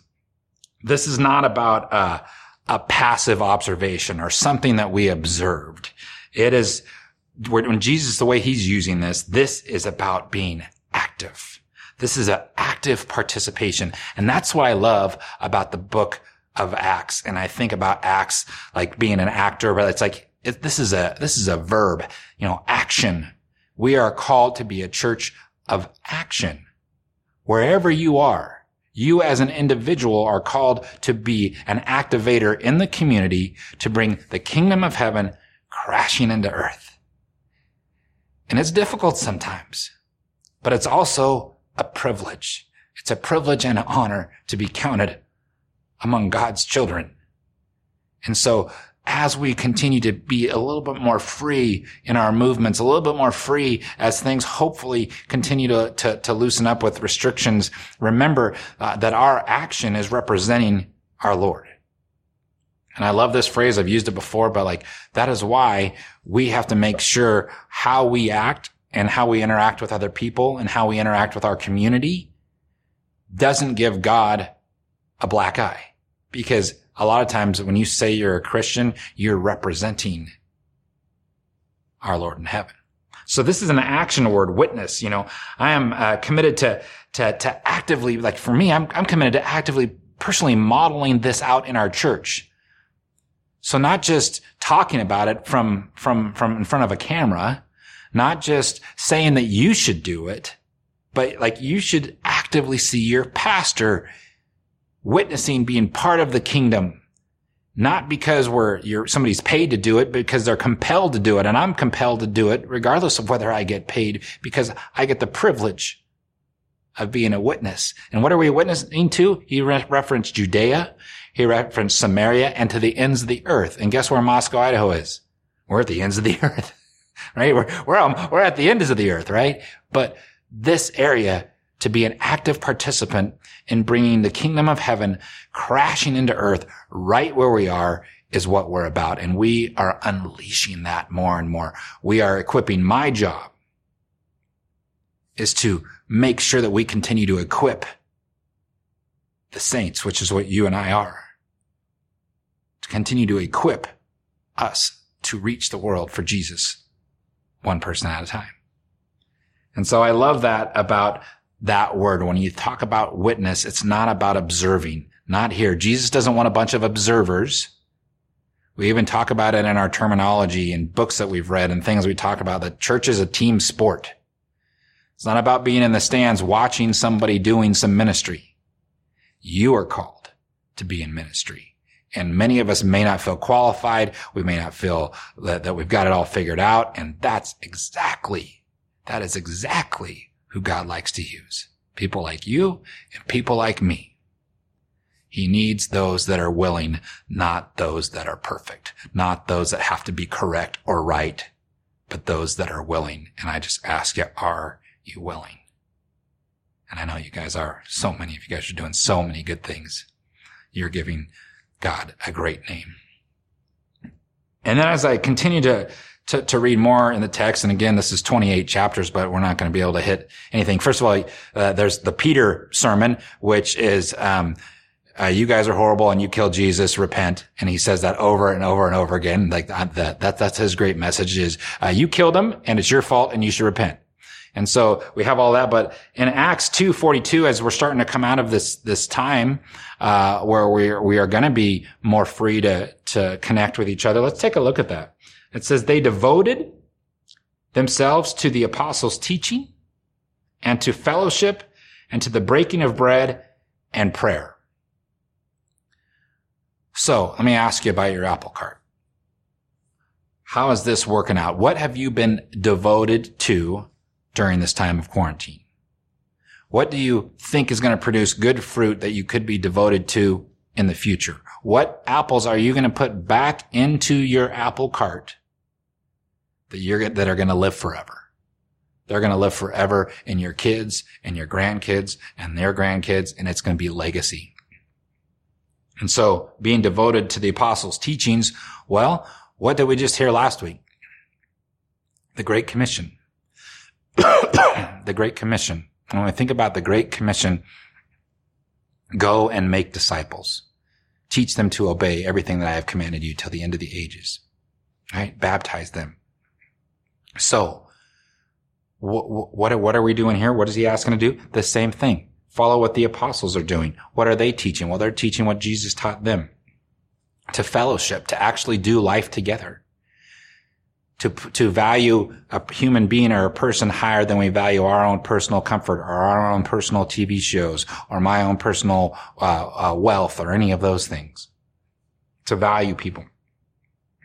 This 0.82 1.06
is 1.06 1.18
not 1.18 1.44
about 1.44 1.92
uh, 1.92 2.22
a 2.68 2.78
passive 2.78 3.40
observation 3.40 4.20
or 4.20 4.30
something 4.30 4.76
that 4.76 4.90
we 4.90 5.08
observed. 5.08 5.92
It 6.32 6.52
is 6.52 6.82
when 7.48 7.80
Jesus, 7.80 8.18
the 8.18 8.26
way 8.26 8.38
he's 8.38 8.68
using 8.68 9.00
this, 9.00 9.22
this 9.22 9.62
is 9.62 9.86
about 9.86 10.30
being 10.30 10.62
active. 10.92 11.60
This 11.98 12.16
is 12.16 12.28
an 12.28 12.40
active 12.56 13.08
participation. 13.08 13.92
And 14.16 14.28
that's 14.28 14.54
what 14.54 14.66
I 14.66 14.72
love 14.72 15.18
about 15.40 15.72
the 15.72 15.78
book 15.78 16.20
of 16.56 16.74
Acts. 16.74 17.22
And 17.24 17.38
I 17.38 17.48
think 17.48 17.72
about 17.72 18.04
Acts 18.04 18.46
like 18.74 18.98
being 18.98 19.20
an 19.20 19.28
actor, 19.28 19.74
but 19.74 19.88
it's 19.88 20.00
like, 20.00 20.30
it, 20.44 20.62
this 20.62 20.78
is 20.78 20.92
a, 20.92 21.16
this 21.20 21.36
is 21.36 21.48
a 21.48 21.56
verb, 21.56 22.04
you 22.38 22.46
know, 22.46 22.62
action. 22.66 23.32
We 23.76 23.96
are 23.96 24.12
called 24.12 24.56
to 24.56 24.64
be 24.64 24.82
a 24.82 24.88
church 24.88 25.32
of 25.68 25.88
action. 26.06 26.66
Wherever 27.44 27.90
you 27.90 28.18
are, 28.18 28.66
you 28.92 29.22
as 29.22 29.40
an 29.40 29.50
individual 29.50 30.22
are 30.22 30.40
called 30.40 30.86
to 31.02 31.12
be 31.12 31.56
an 31.66 31.80
activator 31.80 32.58
in 32.60 32.78
the 32.78 32.86
community 32.86 33.56
to 33.80 33.90
bring 33.90 34.18
the 34.30 34.38
kingdom 34.38 34.84
of 34.84 34.94
heaven 34.94 35.32
crashing 35.68 36.30
into 36.30 36.50
earth. 36.50 36.98
And 38.48 38.58
it's 38.58 38.70
difficult 38.70 39.18
sometimes, 39.18 39.90
but 40.62 40.72
it's 40.72 40.86
also 40.86 41.56
a 41.76 41.84
privilege. 41.84 42.68
It's 43.00 43.10
a 43.10 43.16
privilege 43.16 43.64
and 43.64 43.78
an 43.78 43.84
honor 43.88 44.32
to 44.46 44.56
be 44.56 44.68
counted 44.68 45.18
among 46.00 46.30
God's 46.30 46.64
children. 46.64 47.16
And 48.24 48.36
so 48.36 48.70
as 49.06 49.36
we 49.36 49.54
continue 49.54 50.00
to 50.00 50.12
be 50.12 50.48
a 50.48 50.56
little 50.56 50.80
bit 50.80 50.96
more 50.96 51.18
free 51.18 51.86
in 52.04 52.16
our 52.16 52.32
movements, 52.32 52.78
a 52.78 52.84
little 52.84 53.02
bit 53.02 53.16
more 53.16 53.32
free 53.32 53.82
as 53.98 54.20
things 54.20 54.44
hopefully 54.44 55.10
continue 55.28 55.68
to, 55.68 55.92
to, 55.96 56.16
to 56.18 56.32
loosen 56.32 56.66
up 56.66 56.82
with 56.82 57.02
restrictions, 57.02 57.70
remember 58.00 58.54
uh, 58.80 58.96
that 58.96 59.12
our 59.12 59.44
action 59.46 59.94
is 59.94 60.10
representing 60.10 60.86
our 61.20 61.36
Lord. 61.36 61.68
And 62.96 63.04
I 63.04 63.10
love 63.10 63.32
this 63.32 63.46
phrase. 63.46 63.78
I've 63.78 63.88
used 63.88 64.08
it 64.08 64.12
before, 64.12 64.50
but 64.50 64.64
like 64.64 64.84
that 65.14 65.28
is 65.28 65.42
why 65.44 65.96
we 66.24 66.50
have 66.50 66.68
to 66.68 66.74
make 66.74 67.00
sure 67.00 67.50
how 67.68 68.06
we 68.06 68.30
act 68.30 68.70
and 68.92 69.10
how 69.10 69.26
we 69.26 69.42
interact 69.42 69.82
with 69.82 69.92
other 69.92 70.08
people 70.08 70.58
and 70.58 70.68
how 70.68 70.86
we 70.86 70.98
interact 70.98 71.34
with 71.34 71.44
our 71.44 71.56
community 71.56 72.30
doesn't 73.34 73.74
give 73.74 74.00
God 74.00 74.48
a 75.20 75.26
black 75.26 75.58
eye 75.58 75.82
because 76.30 76.74
a 76.96 77.06
lot 77.06 77.22
of 77.22 77.28
times 77.28 77.62
when 77.62 77.76
you 77.76 77.84
say 77.84 78.12
you're 78.12 78.36
a 78.36 78.40
Christian, 78.40 78.94
you're 79.16 79.36
representing 79.36 80.30
our 82.02 82.18
Lord 82.18 82.38
in 82.38 82.44
heaven. 82.44 82.74
So 83.26 83.42
this 83.42 83.62
is 83.62 83.70
an 83.70 83.78
action 83.78 84.30
word, 84.30 84.54
witness. 84.54 85.02
You 85.02 85.10
know, 85.10 85.26
I 85.58 85.72
am 85.72 85.92
uh, 85.92 86.16
committed 86.16 86.56
to, 86.58 86.82
to, 87.14 87.36
to 87.38 87.68
actively, 87.68 88.18
like 88.18 88.36
for 88.36 88.52
me, 88.52 88.70
I'm, 88.70 88.86
I'm 88.90 89.06
committed 89.06 89.32
to 89.34 89.46
actively, 89.46 89.96
personally 90.18 90.54
modeling 90.54 91.20
this 91.20 91.42
out 91.42 91.66
in 91.66 91.76
our 91.76 91.88
church. 91.88 92.50
So 93.60 93.78
not 93.78 94.02
just 94.02 94.42
talking 94.60 95.00
about 95.00 95.28
it 95.28 95.46
from, 95.46 95.90
from, 95.94 96.34
from 96.34 96.58
in 96.58 96.64
front 96.64 96.84
of 96.84 96.92
a 96.92 96.96
camera, 96.96 97.64
not 98.12 98.42
just 98.42 98.80
saying 98.96 99.34
that 99.34 99.44
you 99.44 99.72
should 99.72 100.02
do 100.02 100.28
it, 100.28 100.54
but 101.14 101.40
like 101.40 101.60
you 101.60 101.80
should 101.80 102.18
actively 102.24 102.76
see 102.76 103.00
your 103.00 103.24
pastor 103.24 104.08
witnessing 105.04 105.64
being 105.64 105.88
part 105.88 106.18
of 106.18 106.32
the 106.32 106.40
kingdom. 106.40 107.00
Not 107.76 108.08
because 108.08 108.48
we're, 108.48 108.78
you're, 108.80 109.06
somebody's 109.06 109.40
paid 109.40 109.70
to 109.70 109.76
do 109.76 109.98
it, 109.98 110.12
because 110.12 110.44
they're 110.44 110.56
compelled 110.56 111.12
to 111.14 111.18
do 111.18 111.38
it. 111.38 111.46
And 111.46 111.56
I'm 111.56 111.74
compelled 111.74 112.20
to 112.20 112.26
do 112.26 112.50
it 112.50 112.68
regardless 112.68 113.18
of 113.18 113.28
whether 113.28 113.52
I 113.52 113.64
get 113.64 113.88
paid 113.88 114.22
because 114.42 114.72
I 114.96 115.06
get 115.06 115.20
the 115.20 115.26
privilege 115.26 116.04
of 116.96 117.10
being 117.10 117.32
a 117.32 117.40
witness. 117.40 117.92
And 118.12 118.22
what 118.22 118.32
are 118.32 118.38
we 118.38 118.50
witnessing 118.50 119.10
to? 119.10 119.42
He 119.46 119.60
re- 119.60 119.86
referenced 119.88 120.34
Judea. 120.34 120.94
He 121.32 121.44
referenced 121.44 121.98
Samaria 121.98 122.50
and 122.50 122.70
to 122.70 122.78
the 122.78 122.96
ends 122.96 123.22
of 123.22 123.28
the 123.28 123.42
earth. 123.46 123.76
And 123.80 123.90
guess 123.90 124.10
where 124.10 124.22
Moscow, 124.22 124.60
Idaho 124.60 124.92
is? 124.92 125.20
We're 125.66 125.80
at 125.80 125.88
the 125.88 126.02
ends 126.02 126.16
of 126.16 126.24
the 126.24 126.38
earth, 126.42 126.72
right? 127.34 127.54
We're, 127.54 127.66
we're, 127.86 127.96
um, 127.96 128.14
we're 128.30 128.40
at 128.40 128.54
the 128.54 128.70
ends 128.70 128.88
of 128.90 128.96
the 128.96 129.10
earth, 129.10 129.30
right? 129.30 129.62
But 129.90 130.16
this 130.52 130.92
area 130.94 131.50
to 131.80 131.88
be 131.88 132.04
an 132.04 132.16
active 132.20 132.60
participant 132.60 133.34
in 133.66 133.82
bringing 133.82 134.22
the 134.22 134.30
kingdom 134.30 134.68
of 134.68 134.78
heaven 134.78 135.18
crashing 135.52 136.16
into 136.16 136.34
earth 136.34 136.66
right 136.90 137.34
where 137.34 137.50
we 137.50 137.68
are 137.68 138.04
is 138.30 138.48
what 138.48 138.70
we're 138.70 138.86
about. 138.86 139.18
And 139.18 139.36
we 139.36 139.74
are 139.76 140.00
unleashing 140.02 140.82
that 140.84 141.10
more 141.10 141.38
and 141.38 141.48
more. 141.48 141.74
We 142.02 142.20
are 142.20 142.38
equipping 142.38 142.82
my 142.82 143.10
job 143.10 143.52
is 145.36 145.54
to 145.54 145.84
make 146.08 146.40
sure 146.40 146.60
that 146.60 146.70
we 146.70 146.84
continue 146.84 147.26
to 147.26 147.38
equip 147.38 147.84
the 149.52 149.60
saints, 149.60 150.04
which 150.04 150.20
is 150.20 150.32
what 150.32 150.46
you 150.46 150.66
and 150.66 150.74
I 150.74 150.92
are, 150.92 151.24
to 152.82 152.88
continue 152.88 153.26
to 153.26 153.38
equip 153.38 153.86
us 154.56 155.02
to 155.22 155.38
reach 155.38 155.70
the 155.70 155.78
world 155.78 156.10
for 156.10 156.22
Jesus 156.22 156.84
one 157.62 157.80
person 157.80 158.08
at 158.08 158.22
a 158.22 158.26
time. 158.26 158.50
And 159.74 159.86
so 159.86 160.02
I 160.02 160.10
love 160.10 160.42
that 160.42 160.70
about 160.74 161.22
that 161.64 161.96
word. 161.96 162.22
When 162.22 162.36
you 162.36 162.50
talk 162.50 162.82
about 162.82 163.18
witness, 163.18 163.64
it's 163.64 163.84
not 163.84 164.08
about 164.08 164.36
observing. 164.36 165.10
Not 165.26 165.52
here. 165.52 165.74
Jesus 165.74 166.10
doesn't 166.10 166.34
want 166.34 166.46
a 166.46 166.50
bunch 166.50 166.74
of 166.74 166.82
observers. 166.82 167.70
We 168.76 168.88
even 168.90 169.06
talk 169.06 169.30
about 169.30 169.54
it 169.54 169.64
in 169.64 169.76
our 169.76 169.88
terminology 169.88 170.72
and 170.72 170.92
books 170.92 171.18
that 171.18 171.28
we've 171.28 171.48
read 171.48 171.70
and 171.70 171.82
things 171.82 172.06
we 172.06 172.14
talk 172.14 172.40
about 172.40 172.60
that 172.60 172.80
church 172.80 173.08
is 173.08 173.18
a 173.18 173.26
team 173.26 173.60
sport. 173.60 174.12
It's 175.14 175.24
not 175.24 175.38
about 175.38 175.64
being 175.64 175.82
in 175.82 175.92
the 175.92 176.00
stands 176.00 176.42
watching 176.42 176.92
somebody 176.92 177.38
doing 177.38 177.72
some 177.72 177.96
ministry. 177.96 178.56
You 179.40 179.74
are 179.74 179.86
called 179.86 180.32
to 180.76 180.84
be 180.84 181.02
in 181.02 181.14
ministry. 181.14 181.76
And 182.14 182.36
many 182.36 182.58
of 182.58 182.68
us 182.68 182.84
may 182.84 183.04
not 183.04 183.20
feel 183.20 183.36
qualified. 183.36 184.12
We 184.34 184.42
may 184.42 184.58
not 184.58 184.74
feel 184.74 185.14
that, 185.38 185.64
that 185.64 185.74
we've 185.74 185.88
got 185.88 186.06
it 186.06 186.12
all 186.12 186.24
figured 186.24 186.60
out. 186.60 186.98
And 186.98 187.16
that's 187.20 187.54
exactly, 187.62 188.64
that 189.06 189.22
is 189.22 189.34
exactly 189.34 190.33
who 190.54 190.60
God 190.60 190.86
likes 190.86 191.10
to 191.10 191.22
use. 191.22 191.68
People 191.96 192.22
like 192.22 192.46
you 192.46 192.80
and 193.12 193.26
people 193.26 193.56
like 193.56 193.82
me. 193.82 194.16
He 195.28 195.48
needs 195.48 195.88
those 195.88 196.26
that 196.26 196.38
are 196.38 196.50
willing, 196.50 197.00
not 197.28 197.76
those 197.76 198.10
that 198.10 198.28
are 198.28 198.36
perfect, 198.36 198.94
not 199.12 199.48
those 199.48 199.72
that 199.72 199.80
have 199.80 200.04
to 200.04 200.12
be 200.12 200.26
correct 200.26 200.78
or 200.86 201.02
right, 201.02 201.44
but 202.08 202.26
those 202.26 202.54
that 202.54 202.70
are 202.70 202.84
willing. 202.84 203.30
And 203.36 203.50
I 203.50 203.58
just 203.58 203.84
ask 203.84 204.16
you, 204.16 204.26
are 204.36 204.78
you 205.04 205.20
willing? 205.20 205.58
And 206.88 207.00
I 207.00 207.04
know 207.04 207.16
you 207.16 207.32
guys 207.32 207.56
are. 207.56 207.82
So 207.88 208.12
many 208.12 208.36
of 208.36 208.44
you 208.48 208.54
guys 208.54 208.70
are 208.70 208.74
doing 208.74 208.92
so 208.92 209.24
many 209.24 209.42
good 209.42 209.64
things. 209.64 210.06
You're 210.70 210.88
giving 210.88 211.30
God 211.80 212.14
a 212.24 212.30
great 212.30 212.68
name. 212.68 212.94
And 214.64 214.78
then 214.78 214.86
as 214.86 215.04
I 215.04 215.16
continue 215.16 215.62
to, 215.62 215.90
to, 216.26 216.42
to, 216.42 216.58
read 216.58 216.78
more 216.78 217.12
in 217.12 217.20
the 217.20 217.28
text, 217.28 217.64
and 217.64 217.70
again, 217.70 217.96
this 217.96 218.10
is 218.12 218.22
28 218.22 218.66
chapters, 218.66 219.10
but 219.10 219.30
we're 219.30 219.40
not 219.40 219.58
going 219.58 219.70
to 219.70 219.72
be 219.72 219.80
able 219.80 219.92
to 219.94 220.00
hit 220.00 220.30
anything. 220.52 220.78
First 220.78 221.00
of 221.00 221.06
all, 221.06 221.24
uh, 221.54 221.72
there's 221.74 221.98
the 221.98 222.12
Peter 222.12 222.68
sermon, 222.72 223.18
which 223.40 223.76
is, 223.76 224.14
um, 224.18 224.56
uh, 225.20 225.26
you 225.26 225.46
guys 225.46 225.68
are 225.68 225.74
horrible 225.74 226.10
and 226.10 226.20
you 226.20 226.28
killed 226.28 226.52
Jesus, 226.52 226.98
repent. 226.98 227.46
And 227.60 227.68
he 227.68 227.78
says 227.78 228.00
that 228.00 228.16
over 228.16 228.52
and 228.52 228.64
over 228.64 228.86
and 228.86 228.96
over 228.96 229.14
again. 229.14 229.48
Like 229.48 229.68
that, 229.68 229.94
that, 229.94 230.20
that 230.20 230.38
that's 230.38 230.58
his 230.58 230.74
great 230.74 230.96
message 230.96 231.38
is, 231.38 231.58
uh, 231.82 231.88
you 231.88 232.08
killed 232.08 232.36
him 232.36 232.56
and 232.64 232.78
it's 232.78 232.90
your 232.90 233.02
fault 233.02 233.32
and 233.32 233.44
you 233.44 233.50
should 233.50 233.64
repent. 233.64 233.98
And 234.54 234.68
so 234.68 235.02
we 235.14 235.24
have 235.24 235.38
all 235.38 235.52
that. 235.52 235.70
But 235.70 235.94
in 236.14 236.28
Acts 236.28 236.68
2.42, 236.70 237.46
as 237.46 237.62
we're 237.62 237.70
starting 237.70 237.98
to 237.98 238.04
come 238.04 238.24
out 238.24 238.38
of 238.38 238.50
this, 238.50 238.76
this 238.76 239.06
time, 239.06 239.60
uh, 240.00 240.40
where 240.40 240.68
we 240.68 240.90
are, 240.90 241.02
we 241.02 241.18
are 241.18 241.26
going 241.26 241.42
to 241.42 241.50
be 241.50 241.86
more 242.02 242.24
free 242.24 242.60
to, 242.60 242.92
to 243.06 243.38
connect 243.42 243.78
with 243.78 243.88
each 243.88 244.06
other. 244.06 244.20
Let's 244.20 244.40
take 244.40 244.56
a 244.56 244.60
look 244.60 244.78
at 244.78 244.88
that. 244.88 245.16
It 245.52 245.64
says 245.64 245.84
they 245.84 246.00
devoted 246.00 246.72
themselves 247.72 248.32
to 248.34 248.50
the 248.50 248.62
apostles' 248.62 249.18
teaching 249.18 249.72
and 250.62 250.80
to 250.80 250.92
fellowship 250.92 251.64
and 252.10 252.22
to 252.22 252.30
the 252.30 252.40
breaking 252.40 252.82
of 252.82 252.96
bread 252.96 253.44
and 253.92 254.14
prayer. 254.14 254.54
So 256.94 257.32
let 257.32 257.44
me 257.44 257.54
ask 257.54 257.84
you 257.84 257.90
about 257.90 258.12
your 258.12 258.24
apple 258.24 258.50
cart. 258.50 258.80
How 260.44 260.70
is 260.70 260.84
this 260.84 261.06
working 261.06 261.36
out? 261.36 261.58
What 261.58 261.76
have 261.76 261.96
you 261.96 262.12
been 262.12 262.46
devoted 262.60 263.36
to 263.40 263.88
during 264.34 264.60
this 264.60 264.72
time 264.72 264.98
of 264.98 265.10
quarantine? 265.10 265.60
What 266.68 266.90
do 266.90 266.96
you 266.96 267.30
think 267.38 267.70
is 267.70 267.80
going 267.80 267.96
to 267.96 268.02
produce 268.02 268.34
good 268.34 268.62
fruit 268.64 269.00
that 269.00 269.12
you 269.12 269.24
could 269.24 269.46
be 269.46 269.58
devoted 269.58 270.08
to 270.08 270.46
in 270.76 270.88
the 270.88 270.94
future? 270.94 271.40
What 271.62 272.02
apples 272.06 272.46
are 272.46 272.58
you 272.58 272.72
going 272.72 272.84
to 272.84 272.90
put 272.90 273.26
back 273.26 273.68
into 273.72 274.14
your 274.14 274.52
apple 274.52 274.88
cart 274.90 275.36
that 276.70 276.78
you're, 276.78 277.08
that 277.08 277.28
are 277.28 277.36
going 277.36 277.48
to 277.48 277.54
live 277.54 277.74
forever? 277.74 278.18
They're 279.06 279.20
going 279.20 279.30
to 279.30 279.36
live 279.36 279.54
forever 279.54 280.10
in 280.26 280.38
your 280.38 280.52
kids 280.52 281.04
and 281.22 281.36
your 281.36 281.46
grandkids 281.46 282.16
and 282.38 282.56
their 282.56 282.74
grandkids, 282.74 283.34
and 283.38 283.46
it's 283.46 283.60
going 283.60 283.76
to 283.76 283.82
be 283.82 283.90
legacy. 283.90 284.54
And 286.00 286.10
so 286.10 286.52
being 286.60 286.82
devoted 286.82 287.30
to 287.30 287.40
the 287.40 287.50
apostles' 287.50 287.98
teachings, 287.98 288.52
well, 288.88 289.28
what 289.58 289.76
did 289.76 289.84
we 289.84 289.96
just 289.96 290.16
hear 290.16 290.30
last 290.30 290.62
week? 290.62 290.80
The 292.34 292.42
Great 292.42 292.66
Commission. 292.66 293.12
The 294.16 295.12
Great 295.14 295.36
Commission. 295.36 295.88
When 296.10 296.24
we 296.24 296.30
think 296.30 296.50
about 296.50 296.74
the 296.74 296.80
Great 296.80 297.10
Commission, 297.10 297.62
go 299.16 299.48
and 299.48 299.70
make 299.70 299.92
disciples. 299.92 300.62
Teach 301.30 301.56
them 301.56 301.70
to 301.70 301.88
obey 301.88 302.24
everything 302.24 302.60
that 302.60 302.68
I 302.68 302.74
have 302.74 302.86
commanded 302.86 303.24
you 303.24 303.34
till 303.34 303.50
the 303.50 303.62
end 303.62 303.74
of 303.74 303.80
the 303.80 303.98
ages. 303.98 304.40
Right? 305.12 305.38
Baptize 305.38 305.90
them. 305.90 306.16
So, 307.38 307.88
what, 308.98 309.28
what, 309.28 309.80
what 309.80 309.96
are 309.96 310.02
we 310.02 310.14
doing 310.14 310.36
here? 310.36 310.52
What 310.52 310.68
is 310.68 310.74
he 310.74 310.86
asking 310.86 311.18
to 311.18 311.32
do? 311.32 311.40
The 311.52 311.62
same 311.62 311.90
thing. 311.90 312.28
Follow 312.48 312.78
what 312.78 312.94
the 312.94 313.04
apostles 313.04 313.56
are 313.56 313.62
doing. 313.62 313.96
What 314.14 314.28
are 314.28 314.36
they 314.36 314.52
teaching? 314.52 314.88
Well, 314.88 314.98
they're 314.98 315.10
teaching 315.10 315.44
what 315.44 315.58
Jesus 315.58 315.92
taught 315.92 316.24
them. 316.24 316.50
To 317.52 317.62
fellowship, 317.62 318.28
to 318.28 318.40
actually 318.40 318.78
do 318.78 319.00
life 319.00 319.30
together 319.30 319.83
to, 321.18 321.30
to 321.30 321.70
value 321.70 322.34
a 322.50 322.72
human 322.72 323.06
being 323.06 323.32
or 323.32 323.44
a 323.44 323.50
person 323.50 323.88
higher 323.88 324.24
than 324.24 324.38
we 324.38 324.48
value 324.48 324.84
our 324.84 325.04
own 325.04 325.20
personal 325.20 325.60
comfort 325.60 326.00
or 326.00 326.12
our 326.12 326.52
own 326.52 326.62
personal 326.62 327.04
TV 327.04 327.40
shows 327.40 327.86
or 328.10 328.20
my 328.20 328.42
own 328.42 328.56
personal 328.56 329.16
uh, 329.40 329.90
uh, 329.90 329.94
wealth 329.94 330.40
or 330.40 330.52
any 330.52 330.72
of 330.72 330.80
those 330.80 331.06
things. 331.06 331.48
To 332.46 332.56
value 332.56 332.94
people. 332.94 333.24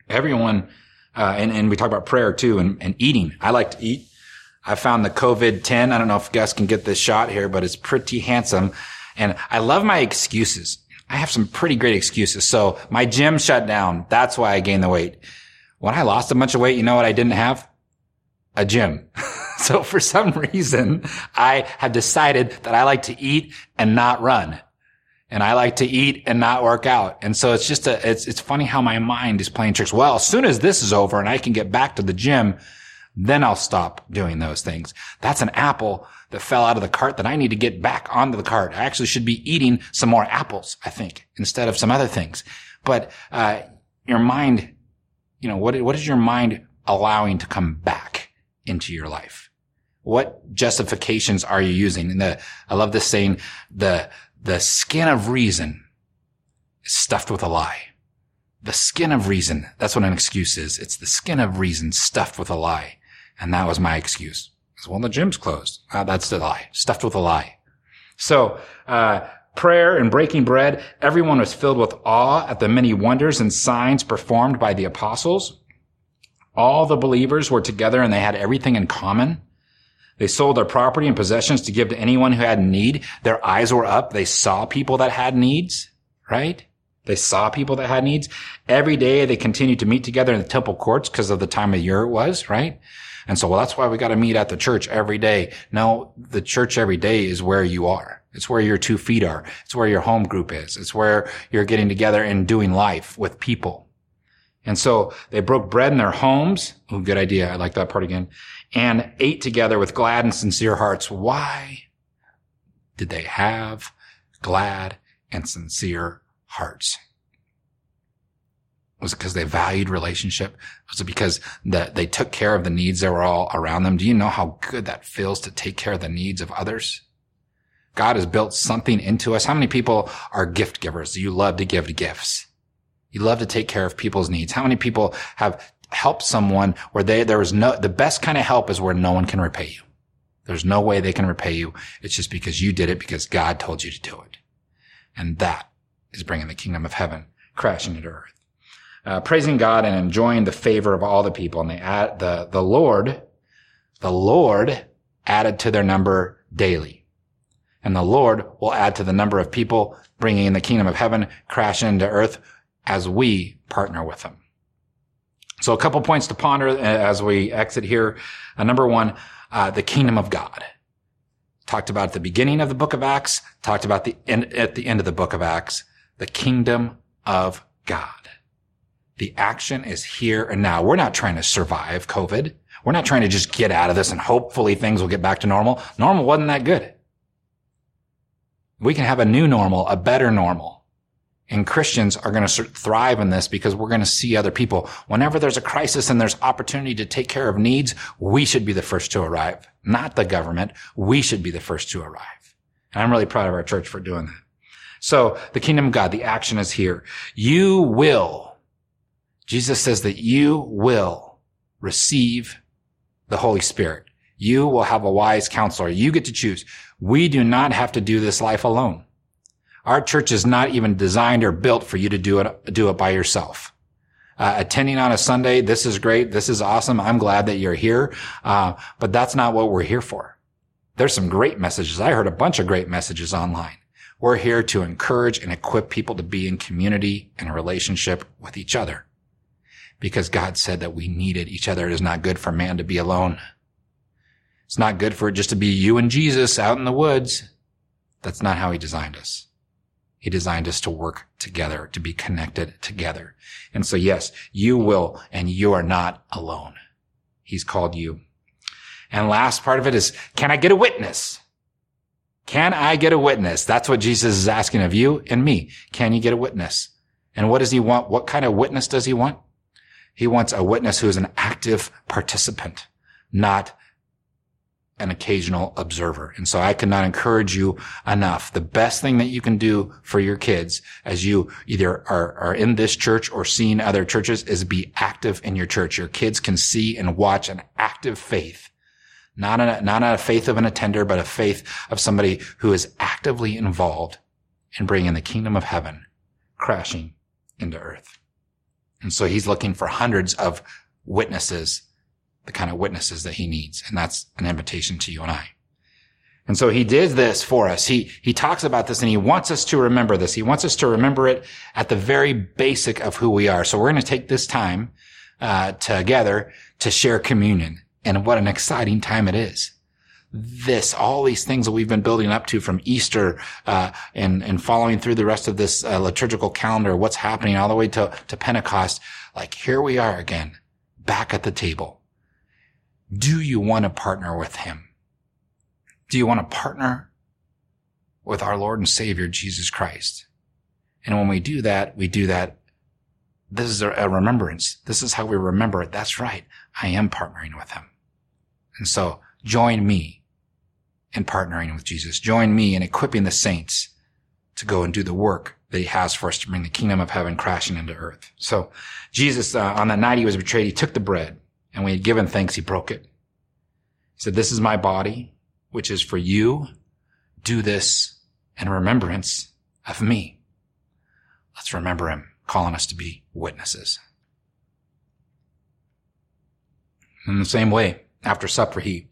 Everyone, 0.10 0.68
uh, 1.16 1.36
and, 1.38 1.52
and 1.52 1.70
we 1.70 1.78
talk 1.78 1.88
about 1.88 2.06
prayer 2.06 2.34
too 2.34 2.60
and, 2.60 2.82
and 2.82 2.96
eating. 2.98 3.34
I 3.40 3.52
like 3.52 3.72
to 3.72 3.84
eat. 3.84 4.08
I 4.66 4.76
found 4.76 5.06
the 5.06 5.10
COVID 5.10 5.64
10. 5.64 5.94
I 5.94 5.98
don't 5.98 6.08
know 6.08 6.18
if 6.18 6.32
Gus 6.32 6.52
can 6.52 6.66
get 6.66 6.84
this 6.84 6.98
shot 6.98 7.30
here, 7.30 7.48
but 7.48 7.64
it's 7.64 7.76
pretty 7.76 8.20
handsome. 8.20 8.74
And 9.16 9.36
I 9.50 9.60
love 9.60 9.86
my 9.86 10.00
excuses. 10.00 10.80
I 11.10 11.16
have 11.16 11.32
some 11.32 11.48
pretty 11.48 11.76
great 11.76 11.96
excuses. 11.96 12.44
So 12.46 12.78
my 12.90 13.06
gym 13.06 13.38
shut 13.38 13.68
down. 13.68 14.06
That's 14.10 14.38
why 14.38 14.54
I 14.54 14.60
gained 14.60 14.84
the 14.84 14.90
weight. 14.90 15.18
When 15.80 15.96
I 15.96 16.04
lost 16.04 16.32
a 16.32 16.36
bunch 16.36 16.56
of 16.56 16.62
weight, 16.62 16.78
you 16.78 16.84
know 16.84 16.96
what 16.96 17.06
I 17.06 17.14
didn't 17.14 17.32
have? 17.32 17.68
A 18.56 18.66
gym. 18.66 19.10
so 19.58 19.82
for 19.82 20.00
some 20.00 20.32
reason, 20.32 21.04
I 21.36 21.66
have 21.78 21.94
decided 21.94 22.52
that 22.64 22.76
I 22.76 22.84
like 22.84 23.04
to 23.04 23.20
eat 23.20 23.54
and 23.78 23.96
not 23.96 24.22
run. 24.22 24.60
And 25.32 25.44
I 25.44 25.54
like 25.54 25.78
to 25.78 25.86
eat 25.86 26.24
and 26.26 26.40
not 26.40 26.64
work 26.64 26.86
out. 26.86 27.20
And 27.22 27.38
so 27.38 27.54
it's 27.54 27.68
just 27.68 27.88
a, 27.88 28.10
it's, 28.10 28.28
it's 28.28 28.40
funny 28.40 28.66
how 28.66 28.82
my 28.82 29.00
mind 29.00 29.40
is 29.42 29.48
playing 29.48 29.74
tricks. 29.74 29.94
Well, 29.94 30.16
as 30.16 30.26
soon 30.26 30.44
as 30.44 30.60
this 30.60 30.82
is 30.82 30.92
over 30.92 31.20
and 31.20 31.30
I 31.30 31.38
can 31.38 31.54
get 31.54 31.72
back 31.72 31.96
to 31.96 32.02
the 32.02 32.14
gym, 32.14 32.58
then 33.16 33.44
I'll 33.44 33.56
stop 33.56 34.06
doing 34.12 34.40
those 34.40 34.62
things. 34.62 34.94
That's 35.22 35.42
an 35.42 35.50
apple 35.50 36.08
that 36.32 36.42
fell 36.42 36.64
out 36.64 36.78
of 36.78 36.82
the 36.84 36.90
cart 36.90 37.18
that 37.18 37.26
I 37.26 37.36
need 37.36 37.50
to 37.50 37.56
get 37.56 37.82
back 37.82 38.08
onto 38.12 38.38
the 38.38 38.44
cart. 38.44 38.74
I 38.74 38.86
actually 38.86 39.06
should 39.06 39.26
be 39.26 39.50
eating 39.50 39.82
some 39.92 40.10
more 40.10 40.26
apples, 40.26 40.78
I 40.84 40.90
think, 40.90 41.28
instead 41.38 41.68
of 41.68 41.78
some 41.78 41.92
other 41.92 42.08
things. 42.08 42.44
But, 42.84 43.12
uh, 43.32 43.62
your 44.08 44.20
mind 44.20 44.74
you 45.40 45.50
know, 45.50 45.58
what, 45.58 45.80
what 45.82 45.96
is 45.96 46.06
your 46.06 46.18
mind 46.18 46.66
allowing 46.86 47.38
to 47.40 47.48
come 47.48 47.76
back 47.76 48.30
into 48.66 48.94
your 48.94 49.08
life? 49.08 49.50
What 50.04 50.54
justifications 50.54 51.44
are 51.44 51.62
you 51.62 51.74
using? 51.74 52.12
And 52.12 52.22
the, 52.22 52.40
I 52.68 52.76
love 52.76 52.92
this 52.92 53.06
saying, 53.06 53.40
the, 53.70 54.10
the 54.42 54.60
skin 54.60 55.08
of 55.08 55.30
reason 55.30 55.84
is 56.84 56.94
stuffed 56.94 57.30
with 57.30 57.44
a 57.44 57.48
lie. 57.48 57.78
The 58.62 58.74
skin 58.74 59.12
of 59.12 59.28
reason. 59.28 59.68
That's 59.78 59.96
what 59.96 60.04
an 60.06 60.14
excuse 60.14 60.58
is. 60.58 60.80
It's 60.80 60.98
the 60.98 61.06
skin 61.06 61.40
of 61.40 61.60
reason 61.60 61.92
stuffed 61.92 62.38
with 62.38 62.50
a 62.50 62.56
lie. 62.56 62.98
And 63.40 63.54
that 63.54 63.68
was 63.68 63.80
my 63.80 63.96
excuse. 63.96 64.52
Well, 64.88 65.00
the 65.00 65.10
gym's 65.10 65.38
closed. 65.38 65.82
Uh, 65.92 66.04
that's 66.04 66.30
the 66.30 66.38
lie. 66.38 66.70
Stuffed 66.72 67.04
with 67.04 67.16
a 67.16 67.20
lie. 67.20 67.58
So, 68.18 68.60
uh, 68.88 69.28
prayer 69.60 69.98
and 69.98 70.10
breaking 70.10 70.46
bread, 70.46 70.82
everyone 71.02 71.38
was 71.38 71.54
filled 71.54 71.78
with 71.78 71.94
awe 72.06 72.48
at 72.48 72.62
the 72.62 72.70
many 72.70 72.94
wonders 72.94 73.42
and 73.42 73.52
signs 73.52 74.06
performed 74.06 74.58
by 74.58 74.74
the 74.74 74.86
apostles. 74.86 75.60
All 76.56 76.86
the 76.86 76.96
believers 76.96 77.52
were 77.52 77.60
together 77.60 78.02
and 78.02 78.14
they 78.14 78.22
had 78.22 78.36
everything 78.36 78.78
in 78.78 78.88
common. 78.88 79.42
They 80.18 80.28
sold 80.28 80.56
their 80.56 80.64
property 80.64 81.08
and 81.08 81.16
possessions 81.16 81.60
to 81.64 81.74
give 81.74 81.90
to 81.90 82.00
anyone 82.00 82.32
who 82.32 82.42
had 82.42 82.64
need. 82.64 83.04
Their 83.24 83.46
eyes 83.46 83.74
were 83.74 83.86
up. 83.86 84.14
They 84.14 84.24
saw 84.24 84.66
people 84.66 84.96
that 85.00 85.12
had 85.12 85.36
needs, 85.36 85.90
right? 86.32 86.64
They 87.04 87.18
saw 87.18 87.50
people 87.50 87.76
that 87.76 87.88
had 87.88 88.06
needs. 88.06 88.30
Every 88.70 88.96
day 88.96 89.26
they 89.26 89.36
continued 89.36 89.80
to 89.80 89.86
meet 89.86 90.06
together 90.06 90.34
in 90.34 90.42
the 90.42 90.48
temple 90.48 90.76
courts 90.76 91.10
because 91.10 91.32
of 91.32 91.42
the 91.42 91.48
time 91.48 91.74
of 91.74 91.82
year 91.82 92.04
it 92.04 92.08
was, 92.10 92.48
right? 92.48 92.80
And 93.28 93.38
so, 93.38 93.50
well, 93.50 93.60
that's 93.60 93.76
why 93.76 93.88
we 93.88 93.98
got 93.98 94.08
to 94.08 94.16
meet 94.16 94.38
at 94.38 94.48
the 94.48 94.56
church 94.56 94.88
every 94.88 95.18
day. 95.18 95.52
No, 95.70 96.14
the 96.18 96.42
church 96.42 96.78
every 96.78 96.98
day 96.98 97.26
is 97.26 97.44
where 97.44 97.64
you 97.64 97.88
are. 97.88 98.19
It's 98.34 98.50
where 98.50 98.62
your 98.62 98.78
two 98.78 98.98
feet 98.98 99.24
are. 99.24 99.44
It's 99.66 99.76
where 99.76 99.88
your 99.88 100.02
home 100.02 100.24
group 100.24 100.52
is. 100.52 100.78
It's 100.78 100.94
where 100.94 101.30
you're 101.52 101.66
getting 101.66 101.90
together 101.90 102.24
and 102.24 102.48
doing 102.48 102.74
life 102.74 103.18
with 103.18 103.40
people. 103.40 103.88
And 104.66 104.78
so 104.78 105.14
they 105.32 105.40
broke 105.40 105.72
bread 105.72 105.92
in 105.92 105.98
their 105.98 106.12
homes. 106.12 106.74
Oh, 106.92 107.00
good 107.00 107.18
idea. 107.18 107.52
I 107.52 107.56
like 107.56 107.74
that 107.74 107.90
part 107.90 108.04
again. 108.04 108.28
And 108.74 109.12
ate 109.20 109.42
together 109.42 109.80
with 109.80 109.96
glad 109.96 110.26
and 110.26 110.36
sincere 110.36 110.76
hearts. 110.76 111.10
Why 111.10 111.84
did 112.98 113.10
they 113.10 113.24
have 113.24 113.92
glad 114.42 114.98
and 115.32 115.48
sincere 115.48 116.22
hearts? 116.46 116.98
Was 119.02 119.14
it 119.14 119.18
because 119.18 119.34
they 119.34 119.46
valued 119.46 119.90
relationship? 119.90 120.58
Was 120.90 121.00
it 121.00 121.06
because 121.06 121.40
that 121.66 121.96
they 121.96 122.06
took 122.06 122.32
care 122.32 122.54
of 122.54 122.66
the 122.66 122.70
needs 122.70 123.00
that 123.00 123.12
were 123.12 123.24
all 123.24 123.50
around 123.54 123.84
them? 123.84 123.96
Do 123.98 124.06
you 124.06 124.14
know 124.14 124.28
how 124.28 124.60
good 124.70 124.86
that 124.86 125.06
feels 125.06 125.40
to 125.42 125.52
take 125.52 125.78
care 125.78 125.94
of 125.94 126.02
the 126.02 126.10
needs 126.10 126.42
of 126.42 126.52
others? 126.52 127.02
God 128.00 128.16
has 128.16 128.26
built 128.26 128.54
something 128.54 129.02
into 129.02 129.36
us. 129.36 129.44
How 129.44 129.54
many 129.54 129.68
people 129.68 130.10
are 130.32 130.46
gift 130.46 130.80
givers? 130.80 131.18
You 131.18 131.32
love 131.32 131.58
to 131.58 131.66
give 131.66 131.94
gifts. 131.98 132.48
You 133.12 133.20
love 133.20 133.40
to 133.40 133.46
take 133.46 133.68
care 133.68 133.86
of 133.86 133.98
people's 133.98 134.30
needs. 134.30 134.54
How 134.54 134.64
many 134.64 134.78
people 134.78 135.14
have 135.36 135.74
helped 135.90 136.24
someone 136.24 136.76
where 136.94 137.04
they, 137.04 137.26
there 137.26 137.40
was 137.40 137.52
no, 137.52 137.76
the 137.76 137.90
best 137.90 138.22
kind 138.22 138.38
of 138.38 138.46
help 138.46 138.70
is 138.70 138.80
where 138.80 138.94
no 138.94 139.12
one 139.12 139.26
can 139.26 139.42
repay 139.42 139.68
you. 139.68 139.82
There's 140.46 140.64
no 140.64 140.80
way 140.80 141.02
they 141.02 141.12
can 141.12 141.26
repay 141.26 141.52
you. 141.52 141.74
It's 142.02 142.16
just 142.16 142.32
because 142.32 142.62
you 142.62 142.72
did 142.72 142.90
it 142.90 143.00
because 143.00 143.26
God 143.26 143.60
told 143.60 143.84
you 143.84 143.92
to 143.92 144.00
do 144.00 144.22
it. 144.22 144.38
And 145.18 145.38
that 145.40 145.70
is 146.14 146.24
bringing 146.24 146.48
the 146.48 146.56
kingdom 146.56 146.86
of 146.86 146.94
heaven 146.94 147.26
crashing 147.58 147.98
into 147.98 148.08
earth. 148.08 148.40
Uh, 149.06 149.20
praising 149.20 149.58
God 149.58 149.84
and 149.84 149.98
enjoying 149.98 150.46
the 150.46 150.54
favor 150.54 150.94
of 150.94 151.04
all 151.04 151.22
the 151.22 151.32
people. 151.32 151.60
And 151.60 151.70
they 151.70 151.80
add, 151.80 152.20
the, 152.20 152.48
the 152.50 152.64
Lord, 152.64 153.24
the 154.00 154.14
Lord 154.14 154.86
added 155.28 155.60
to 155.60 155.70
their 155.70 155.84
number 155.84 156.40
daily 156.56 156.99
and 157.84 157.96
the 157.96 158.04
Lord 158.04 158.46
will 158.60 158.74
add 158.74 158.96
to 158.96 159.04
the 159.04 159.14
number 159.14 159.40
of 159.40 159.52
people 159.52 159.96
bringing 160.20 160.46
in 160.46 160.54
the 160.54 160.62
kingdom 160.62 160.88
of 160.88 160.96
heaven 160.96 161.28
crash 161.48 161.82
into 161.82 162.08
earth 162.08 162.40
as 162.86 163.08
we 163.08 163.58
partner 163.70 164.04
with 164.04 164.24
them. 164.24 164.38
So 165.62 165.74
a 165.74 165.78
couple 165.78 166.02
points 166.02 166.28
to 166.28 166.34
ponder 166.34 166.70
uh, 166.70 166.78
as 166.78 167.22
we 167.22 167.52
exit 167.52 167.84
here. 167.84 168.18
Uh, 168.58 168.64
number 168.64 168.88
one, 168.88 169.16
uh, 169.52 169.72
the 169.72 169.84
kingdom 169.84 170.18
of 170.18 170.30
God. 170.30 170.64
talked 171.66 171.90
about 171.90 172.08
at 172.08 172.14
the 172.14 172.20
beginning 172.20 172.62
of 172.62 172.70
the 172.70 172.76
book 172.76 172.94
of 172.94 173.04
Acts, 173.04 173.42
talked 173.62 173.86
about 173.86 174.04
the 174.04 174.16
end, 174.26 174.54
at 174.54 174.76
the 174.76 174.88
end 174.88 175.00
of 175.00 175.06
the 175.06 175.12
book 175.12 175.34
of 175.34 175.42
Acts, 175.42 175.84
the 176.18 176.26
kingdom 176.26 176.98
of 177.26 177.66
God. 177.86 178.30
The 179.18 179.34
action 179.38 179.84
is 179.84 180.04
here 180.04 180.44
and 180.46 180.62
now. 180.62 180.82
We're 180.82 180.96
not 180.96 181.14
trying 181.14 181.36
to 181.36 181.44
survive 181.44 182.08
COVID. 182.08 182.54
We're 182.86 182.94
not 182.94 183.06
trying 183.06 183.22
to 183.22 183.28
just 183.28 183.52
get 183.52 183.72
out 183.72 183.90
of 183.90 183.96
this 183.96 184.12
and 184.12 184.20
hopefully 184.20 184.76
things 184.76 185.02
will 185.02 185.10
get 185.10 185.22
back 185.22 185.40
to 185.40 185.48
normal. 185.48 185.82
Normal 185.98 186.24
wasn't 186.24 186.48
that 186.48 186.64
good. 186.64 186.94
We 188.80 188.94
can 188.94 189.06
have 189.06 189.20
a 189.20 189.26
new 189.26 189.48
normal, 189.48 189.88
a 189.88 189.98
better 189.98 190.32
normal. 190.32 190.84
And 191.50 191.66
Christians 191.66 192.16
are 192.16 192.32
going 192.32 192.46
to 192.46 192.64
thrive 192.64 193.20
in 193.20 193.32
this 193.32 193.48
because 193.48 193.76
we're 193.76 193.90
going 193.90 194.02
to 194.02 194.06
see 194.06 194.38
other 194.38 194.52
people. 194.52 194.88
Whenever 195.08 195.40
there's 195.40 195.58
a 195.58 195.62
crisis 195.62 196.10
and 196.10 196.22
there's 196.22 196.40
opportunity 196.42 196.94
to 196.96 197.06
take 197.06 197.28
care 197.28 197.50
of 197.50 197.58
needs, 197.58 197.96
we 198.20 198.46
should 198.46 198.66
be 198.66 198.74
the 198.74 198.84
first 198.84 199.12
to 199.14 199.22
arrive, 199.22 199.68
not 199.84 200.16
the 200.16 200.26
government. 200.26 200.72
We 200.96 201.22
should 201.24 201.42
be 201.42 201.50
the 201.50 201.60
first 201.60 201.90
to 201.92 202.02
arrive. 202.02 202.56
And 202.94 203.02
I'm 203.02 203.12
really 203.12 203.26
proud 203.26 203.48
of 203.48 203.54
our 203.54 203.64
church 203.64 203.88
for 203.88 204.00
doing 204.00 204.28
that. 204.28 204.42
So 205.00 205.40
the 205.54 205.60
kingdom 205.60 205.88
of 205.88 205.92
God, 205.92 206.12
the 206.12 206.24
action 206.24 206.58
is 206.58 206.72
here. 206.72 207.04
You 207.34 207.82
will, 207.82 208.58
Jesus 209.48 209.80
says 209.80 210.04
that 210.04 210.22
you 210.22 210.60
will 210.68 211.40
receive 211.82 212.60
the 213.30 213.38
Holy 213.38 213.62
Spirit. 213.62 214.06
You 214.40 214.68
will 214.68 214.84
have 214.84 215.04
a 215.04 215.12
wise 215.12 215.50
counselor. 215.50 215.90
You 215.90 216.14
get 216.14 216.26
to 216.26 216.32
choose. 216.32 216.64
We 217.02 217.28
do 217.28 217.44
not 217.44 217.74
have 217.74 217.92
to 217.92 218.02
do 218.02 218.22
this 218.22 218.40
life 218.40 218.64
alone. 218.64 219.04
Our 219.86 220.02
church 220.02 220.32
is 220.32 220.46
not 220.46 220.70
even 220.70 220.96
designed 220.96 221.44
or 221.44 221.52
built 221.52 221.84
for 221.84 221.98
you 221.98 222.08
to 222.08 222.18
do 222.18 222.40
it, 222.40 222.74
do 222.74 222.90
it 222.90 222.94
by 222.94 223.10
yourself. 223.10 223.74
Uh, 224.38 224.56
attending 224.56 224.98
on 224.98 225.12
a 225.12 225.18
Sunday, 225.18 225.60
this 225.60 225.86
is 225.86 226.00
great. 226.00 226.32
This 226.32 226.48
is 226.48 226.62
awesome. 226.62 227.02
I'm 227.02 227.18
glad 227.18 227.48
that 227.48 227.58
you're 227.58 227.74
here. 227.74 228.16
Uh, 228.42 228.76
but 228.98 229.12
that's 229.12 229.36
not 229.36 229.54
what 229.54 229.72
we're 229.72 229.84
here 229.84 230.02
for. 230.02 230.38
There's 230.96 231.14
some 231.14 231.28
great 231.28 231.60
messages. 231.60 232.00
I 232.00 232.12
heard 232.12 232.28
a 232.28 232.32
bunch 232.32 232.60
of 232.60 232.68
great 232.68 232.88
messages 232.88 233.34
online. 233.34 233.78
We're 234.22 234.38
here 234.38 234.64
to 234.64 234.84
encourage 234.84 235.40
and 235.40 235.52
equip 235.52 235.90
people 235.90 236.16
to 236.16 236.24
be 236.24 236.48
in 236.48 236.58
community 236.58 237.32
and 237.38 237.54
relationship 237.54 238.24
with 238.40 238.56
each 238.56 238.74
other. 238.74 239.06
Because 240.00 240.30
God 240.30 240.58
said 240.58 240.80
that 240.80 240.96
we 240.96 241.10
needed 241.10 241.50
each 241.50 241.68
other. 241.68 241.88
It 241.88 241.94
is 241.94 242.02
not 242.02 242.22
good 242.22 242.40
for 242.40 242.54
man 242.54 242.78
to 242.78 242.86
be 242.86 242.98
alone. 242.98 243.38
It's 244.70 244.78
not 244.78 245.00
good 245.00 245.16
for 245.16 245.30
it 245.30 245.32
just 245.32 245.50
to 245.50 245.56
be 245.56 245.66
you 245.66 245.98
and 245.98 246.12
Jesus 246.12 246.60
out 246.60 246.78
in 246.78 246.86
the 246.86 246.92
woods. 246.92 247.42
That's 248.22 248.44
not 248.44 248.58
how 248.58 248.72
he 248.72 248.78
designed 248.78 249.18
us. 249.18 249.48
He 250.20 250.30
designed 250.30 250.68
us 250.68 250.80
to 250.82 250.92
work 250.92 251.26
together, 251.40 251.90
to 251.92 252.00
be 252.00 252.14
connected 252.14 252.80
together. 252.80 253.34
And 253.74 253.84
so 253.84 253.96
yes, 253.96 254.32
you 254.52 254.78
will, 254.78 255.20
and 255.32 255.50
you 255.50 255.74
are 255.74 255.82
not 255.82 256.24
alone. 256.32 256.76
He's 257.42 257.64
called 257.64 257.96
you. 257.96 258.20
And 259.12 259.28
last 259.28 259.64
part 259.64 259.80
of 259.80 259.88
it 259.88 259.96
is, 259.96 260.14
can 260.36 260.52
I 260.52 260.58
get 260.58 260.72
a 260.72 260.76
witness? 260.76 261.40
Can 262.46 262.76
I 262.76 262.96
get 262.96 263.12
a 263.12 263.18
witness? 263.18 263.66
That's 263.66 263.90
what 263.90 264.02
Jesus 264.02 264.38
is 264.38 264.48
asking 264.48 264.84
of 264.84 264.94
you 264.94 265.24
and 265.32 265.44
me. 265.44 265.72
Can 265.94 266.14
you 266.14 266.20
get 266.20 266.34
a 266.34 266.38
witness? 266.38 266.90
And 267.36 267.50
what 267.50 267.58
does 267.58 267.72
he 267.72 267.80
want? 267.80 268.12
What 268.12 268.28
kind 268.28 268.46
of 268.46 268.54
witness 268.54 268.88
does 268.88 269.06
he 269.06 269.14
want? 269.14 269.40
He 270.14 270.28
wants 270.28 270.54
a 270.54 270.64
witness 270.64 271.00
who 271.00 271.08
is 271.08 271.18
an 271.18 271.30
active 271.38 271.92
participant, 272.08 272.86
not 273.32 273.74
an 275.00 275.12
occasional 275.12 275.74
observer. 275.78 276.34
And 276.38 276.48
so 276.48 276.60
I 276.60 276.74
cannot 276.74 277.06
encourage 277.06 277.56
you 277.56 277.78
enough. 278.06 278.54
The 278.54 278.62
best 278.62 279.02
thing 279.02 279.18
that 279.18 279.26
you 279.26 279.42
can 279.42 279.58
do 279.58 279.94
for 280.04 280.20
your 280.20 280.38
kids 280.38 280.82
as 281.06 281.26
you 281.26 281.50
either 281.68 282.08
are, 282.10 282.34
are 282.36 282.54
in 282.54 282.76
this 282.76 282.96
church 282.96 283.32
or 283.32 283.46
seeing 283.46 283.80
other 283.80 284.06
churches 284.06 284.44
is 284.44 284.64
be 284.64 284.92
active 284.96 285.42
in 285.44 285.56
your 285.56 285.66
church. 285.66 285.98
Your 285.98 286.08
kids 286.08 286.40
can 286.40 286.58
see 286.58 286.98
and 286.98 287.18
watch 287.18 287.50
an 287.50 287.62
active 287.78 288.20
faith. 288.20 288.70
Not 289.36 289.60
a, 289.62 289.82
not 289.82 290.04
a 290.04 290.18
faith 290.18 290.48
of 290.48 290.58
an 290.58 290.66
attender, 290.66 291.06
but 291.06 291.20
a 291.20 291.24
faith 291.24 291.64
of 291.90 292.00
somebody 292.00 292.42
who 292.58 292.74
is 292.74 292.94
actively 293.00 293.56
involved 293.56 294.18
in 294.78 294.86
bringing 294.86 295.14
the 295.14 295.22
kingdom 295.22 295.56
of 295.56 295.64
heaven 295.64 296.06
crashing 296.58 297.14
into 297.58 297.80
earth. 297.80 298.20
And 299.02 299.14
so 299.14 299.26
he's 299.26 299.48
looking 299.48 299.74
for 299.74 299.88
hundreds 299.88 300.34
of 300.34 300.62
witnesses 301.06 301.84
the 302.50 302.54
kind 302.54 302.72
of 302.72 302.78
witnesses 302.78 303.22
that 303.22 303.36
he 303.36 303.46
needs. 303.46 303.84
And 303.88 303.96
that's 303.96 304.26
an 304.40 304.48
invitation 304.48 304.98
to 305.00 305.12
you 305.12 305.22
and 305.22 305.30
I. 305.30 305.50
And 306.48 306.58
so 306.58 306.70
he 306.70 306.84
did 306.84 307.12
this 307.12 307.44
for 307.44 307.70
us. 307.70 307.86
He, 307.86 308.10
he 308.24 308.34
talks 308.34 308.64
about 308.64 308.88
this 308.88 309.02
and 309.02 309.10
he 309.10 309.18
wants 309.18 309.52
us 309.52 309.64
to 309.66 309.78
remember 309.78 310.18
this. 310.18 310.34
He 310.34 310.42
wants 310.42 310.66
us 310.66 310.76
to 310.78 310.88
remember 310.88 311.28
it 311.28 311.46
at 311.76 311.90
the 311.90 311.96
very 311.96 312.34
basic 312.34 313.06
of 313.06 313.18
who 313.18 313.30
we 313.30 313.48
are. 313.48 313.64
So 313.64 313.78
we're 313.78 313.92
going 313.92 314.02
to 314.02 314.08
take 314.08 314.30
this 314.30 314.48
time, 314.48 314.92
uh, 315.40 315.74
together 315.74 316.52
to 316.80 316.90
share 316.90 317.20
communion 317.20 317.84
and 318.04 318.26
what 318.26 318.40
an 318.40 318.48
exciting 318.48 319.00
time 319.00 319.28
it 319.28 319.36
is. 319.36 319.72
This, 320.34 320.96
all 320.96 321.24
these 321.24 321.46
things 321.46 321.68
that 321.68 321.72
we've 321.72 321.88
been 321.88 322.02
building 322.02 322.32
up 322.32 322.48
to 322.48 322.60
from 322.60 322.82
Easter, 322.84 323.40
uh, 323.68 323.92
and, 324.16 324.44
and 324.44 324.62
following 324.62 324.98
through 324.98 325.16
the 325.16 325.26
rest 325.26 325.48
of 325.48 325.58
this 325.58 325.84
uh, 325.84 326.00
liturgical 326.00 326.50
calendar, 326.50 326.96
what's 326.96 327.16
happening 327.16 327.58
all 327.58 327.70
the 327.70 327.76
way 327.76 327.88
to, 327.90 328.12
to 328.28 328.38
Pentecost. 328.38 329.02
Like 329.36 329.54
here 329.54 329.84
we 329.84 330.00
are 330.00 330.18
again, 330.18 330.58
back 330.98 331.32
at 331.32 331.44
the 331.44 331.52
table 331.52 331.99
do 333.12 333.42
you 333.42 333.60
want 333.60 333.84
to 333.84 333.90
partner 333.90 334.38
with 334.38 334.58
him? 334.58 334.90
Do 336.10 336.18
you 336.18 336.28
want 336.28 336.40
to 336.40 336.56
partner 336.56 337.12
with 338.24 338.42
our 338.42 338.58
Lord 338.58 338.80
and 338.80 338.90
Savior, 338.90 339.28
Jesus 339.28 339.70
Christ? 339.70 340.26
And 341.06 341.18
when 341.18 341.28
we 341.28 341.40
do 341.40 341.62
that, 341.62 341.98
we 341.98 342.08
do 342.08 342.28
that. 342.28 342.58
This 343.52 343.70
is 343.70 343.82
a 343.82 344.10
remembrance. 344.10 344.78
This 344.86 345.02
is 345.02 345.14
how 345.14 345.26
we 345.26 345.36
remember 345.36 345.82
it. 345.82 345.92
That's 345.92 346.20
right. 346.20 346.44
I 346.82 346.90
am 346.90 347.10
partnering 347.10 347.58
with 347.58 347.72
him. 347.72 347.90
And 348.78 348.88
so 348.88 349.22
join 349.44 349.88
me 349.88 350.22
in 351.14 351.26
partnering 351.26 351.74
with 351.74 351.84
Jesus. 351.84 352.20
Join 352.20 352.56
me 352.56 352.76
in 352.76 352.84
equipping 352.84 353.24
the 353.24 353.32
saints 353.32 353.90
to 354.56 354.66
go 354.66 354.84
and 354.84 354.94
do 354.94 355.02
the 355.02 355.14
work 355.14 355.56
that 355.72 355.80
he 355.80 355.86
has 355.86 356.14
for 356.14 356.30
us 356.30 356.38
to 356.40 356.48
bring 356.48 356.64
the 356.64 356.70
kingdom 356.70 357.00
of 357.00 357.10
heaven 357.10 357.36
crashing 357.36 357.78
into 357.78 357.96
earth. 357.96 358.32
So 358.38 358.72
Jesus, 359.12 359.56
uh, 359.56 359.74
on 359.74 359.88
that 359.88 360.00
night 360.00 360.20
he 360.20 360.26
was 360.26 360.38
betrayed, 360.38 360.66
he 360.66 360.72
took 360.72 360.94
the 360.94 361.00
bread 361.00 361.40
and 361.80 361.86
when 361.86 361.92
he 361.92 361.98
had 361.98 362.04
given 362.04 362.28
thanks, 362.28 362.56
he 362.56 362.62
broke 362.62 362.92
it. 362.92 363.04
He 363.04 364.18
said, 364.18 364.36
this 364.36 364.52
is 364.52 364.60
my 364.60 364.76
body, 364.76 365.34
which 365.72 365.90
is 365.90 366.02
for 366.02 366.18
you. 366.18 366.68
Do 367.42 367.62
this 367.62 368.20
in 368.60 368.68
remembrance 368.68 369.54
of 369.88 370.02
me. 370.02 370.42
Let's 371.56 371.74
remember 371.74 372.10
him 372.10 372.32
calling 372.48 372.76
us 372.76 372.86
to 372.88 372.96
be 372.96 373.24
witnesses. 373.34 373.98
In 377.26 377.40
the 377.40 377.46
same 377.46 377.72
way, 377.72 378.02
after 378.24 378.50
supper, 378.50 378.82
he 378.82 379.08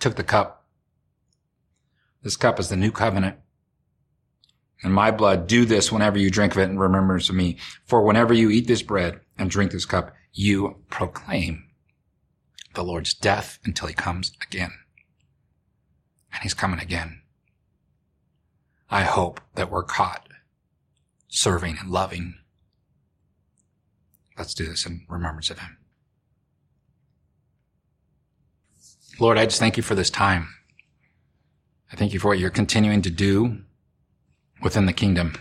took 0.00 0.16
the 0.16 0.24
cup. 0.24 0.64
This 2.22 2.38
cup 2.38 2.58
is 2.58 2.70
the 2.70 2.76
new 2.76 2.92
covenant. 2.92 3.36
In 4.82 4.90
my 4.90 5.10
blood, 5.10 5.46
do 5.46 5.66
this 5.66 5.92
whenever 5.92 6.16
you 6.16 6.30
drink 6.30 6.54
of 6.54 6.60
it 6.60 6.70
in 6.70 6.78
remembrance 6.78 7.28
of 7.28 7.34
me. 7.34 7.58
For 7.84 8.00
whenever 8.00 8.32
you 8.32 8.48
eat 8.48 8.68
this 8.68 8.80
bread 8.80 9.20
and 9.36 9.50
drink 9.50 9.72
this 9.72 9.84
cup, 9.84 10.14
you 10.32 10.76
proclaim 10.88 11.65
the 12.76 12.84
Lord's 12.84 13.14
death 13.14 13.58
until 13.64 13.88
he 13.88 13.94
comes 13.94 14.32
again. 14.46 14.72
And 16.32 16.42
he's 16.42 16.54
coming 16.54 16.78
again. 16.78 17.22
I 18.88 19.02
hope 19.02 19.40
that 19.56 19.70
we're 19.70 19.82
caught 19.82 20.28
serving 21.28 21.76
and 21.80 21.90
loving. 21.90 22.36
Let's 24.38 24.54
do 24.54 24.66
this 24.66 24.86
in 24.86 25.04
remembrance 25.08 25.50
of 25.50 25.58
him. 25.58 25.78
Lord, 29.18 29.38
I 29.38 29.46
just 29.46 29.58
thank 29.58 29.76
you 29.76 29.82
for 29.82 29.94
this 29.94 30.10
time. 30.10 30.48
I 31.90 31.96
thank 31.96 32.12
you 32.12 32.20
for 32.20 32.28
what 32.28 32.38
you're 32.38 32.50
continuing 32.50 33.02
to 33.02 33.10
do 33.10 33.62
within 34.62 34.86
the 34.86 34.92
kingdom. 34.92 35.34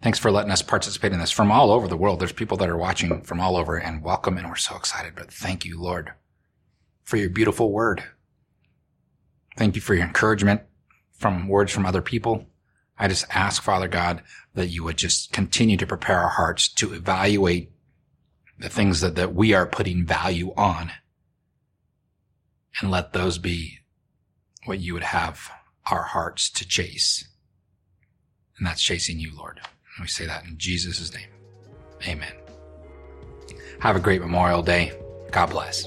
Thanks 0.00 0.18
for 0.18 0.32
letting 0.32 0.50
us 0.50 0.62
participate 0.62 1.12
in 1.12 1.20
this 1.20 1.30
from 1.30 1.52
all 1.52 1.70
over 1.70 1.86
the 1.86 1.96
world. 1.96 2.18
There's 2.18 2.32
people 2.32 2.56
that 2.56 2.68
are 2.68 2.76
watching 2.76 3.22
from 3.22 3.38
all 3.38 3.56
over 3.56 3.76
and 3.76 4.02
welcome 4.02 4.38
and 4.38 4.48
we're 4.48 4.56
so 4.56 4.76
excited, 4.76 5.14
but 5.14 5.32
thank 5.32 5.64
you, 5.64 5.80
Lord 5.80 6.12
for 7.04 7.16
your 7.16 7.30
beautiful 7.30 7.72
word. 7.72 8.02
Thank 9.56 9.74
you 9.74 9.80
for 9.80 9.94
your 9.94 10.06
encouragement 10.06 10.62
from 11.12 11.48
words 11.48 11.72
from 11.72 11.86
other 11.86 12.02
people. 12.02 12.46
I 12.98 13.08
just 13.08 13.26
ask, 13.30 13.62
Father 13.62 13.88
God, 13.88 14.22
that 14.54 14.68
you 14.68 14.84
would 14.84 14.96
just 14.96 15.32
continue 15.32 15.76
to 15.76 15.86
prepare 15.86 16.20
our 16.20 16.28
hearts 16.28 16.68
to 16.74 16.92
evaluate 16.92 17.72
the 18.58 18.68
things 18.68 19.00
that, 19.00 19.16
that 19.16 19.34
we 19.34 19.54
are 19.54 19.66
putting 19.66 20.06
value 20.06 20.52
on 20.56 20.92
and 22.80 22.90
let 22.90 23.12
those 23.12 23.38
be 23.38 23.78
what 24.64 24.80
you 24.80 24.94
would 24.94 25.02
have 25.02 25.50
our 25.90 26.02
hearts 26.02 26.48
to 26.50 26.66
chase. 26.66 27.28
And 28.58 28.66
that's 28.66 28.82
chasing 28.82 29.18
you, 29.18 29.32
Lord. 29.36 29.60
And 29.96 30.02
we 30.02 30.08
say 30.08 30.26
that 30.26 30.44
in 30.44 30.56
Jesus' 30.56 31.12
name. 31.12 31.28
Amen. 32.06 32.32
Have 33.80 33.96
a 33.96 34.00
great 34.00 34.20
Memorial 34.20 34.62
Day. 34.62 34.92
God 35.32 35.50
bless. 35.50 35.86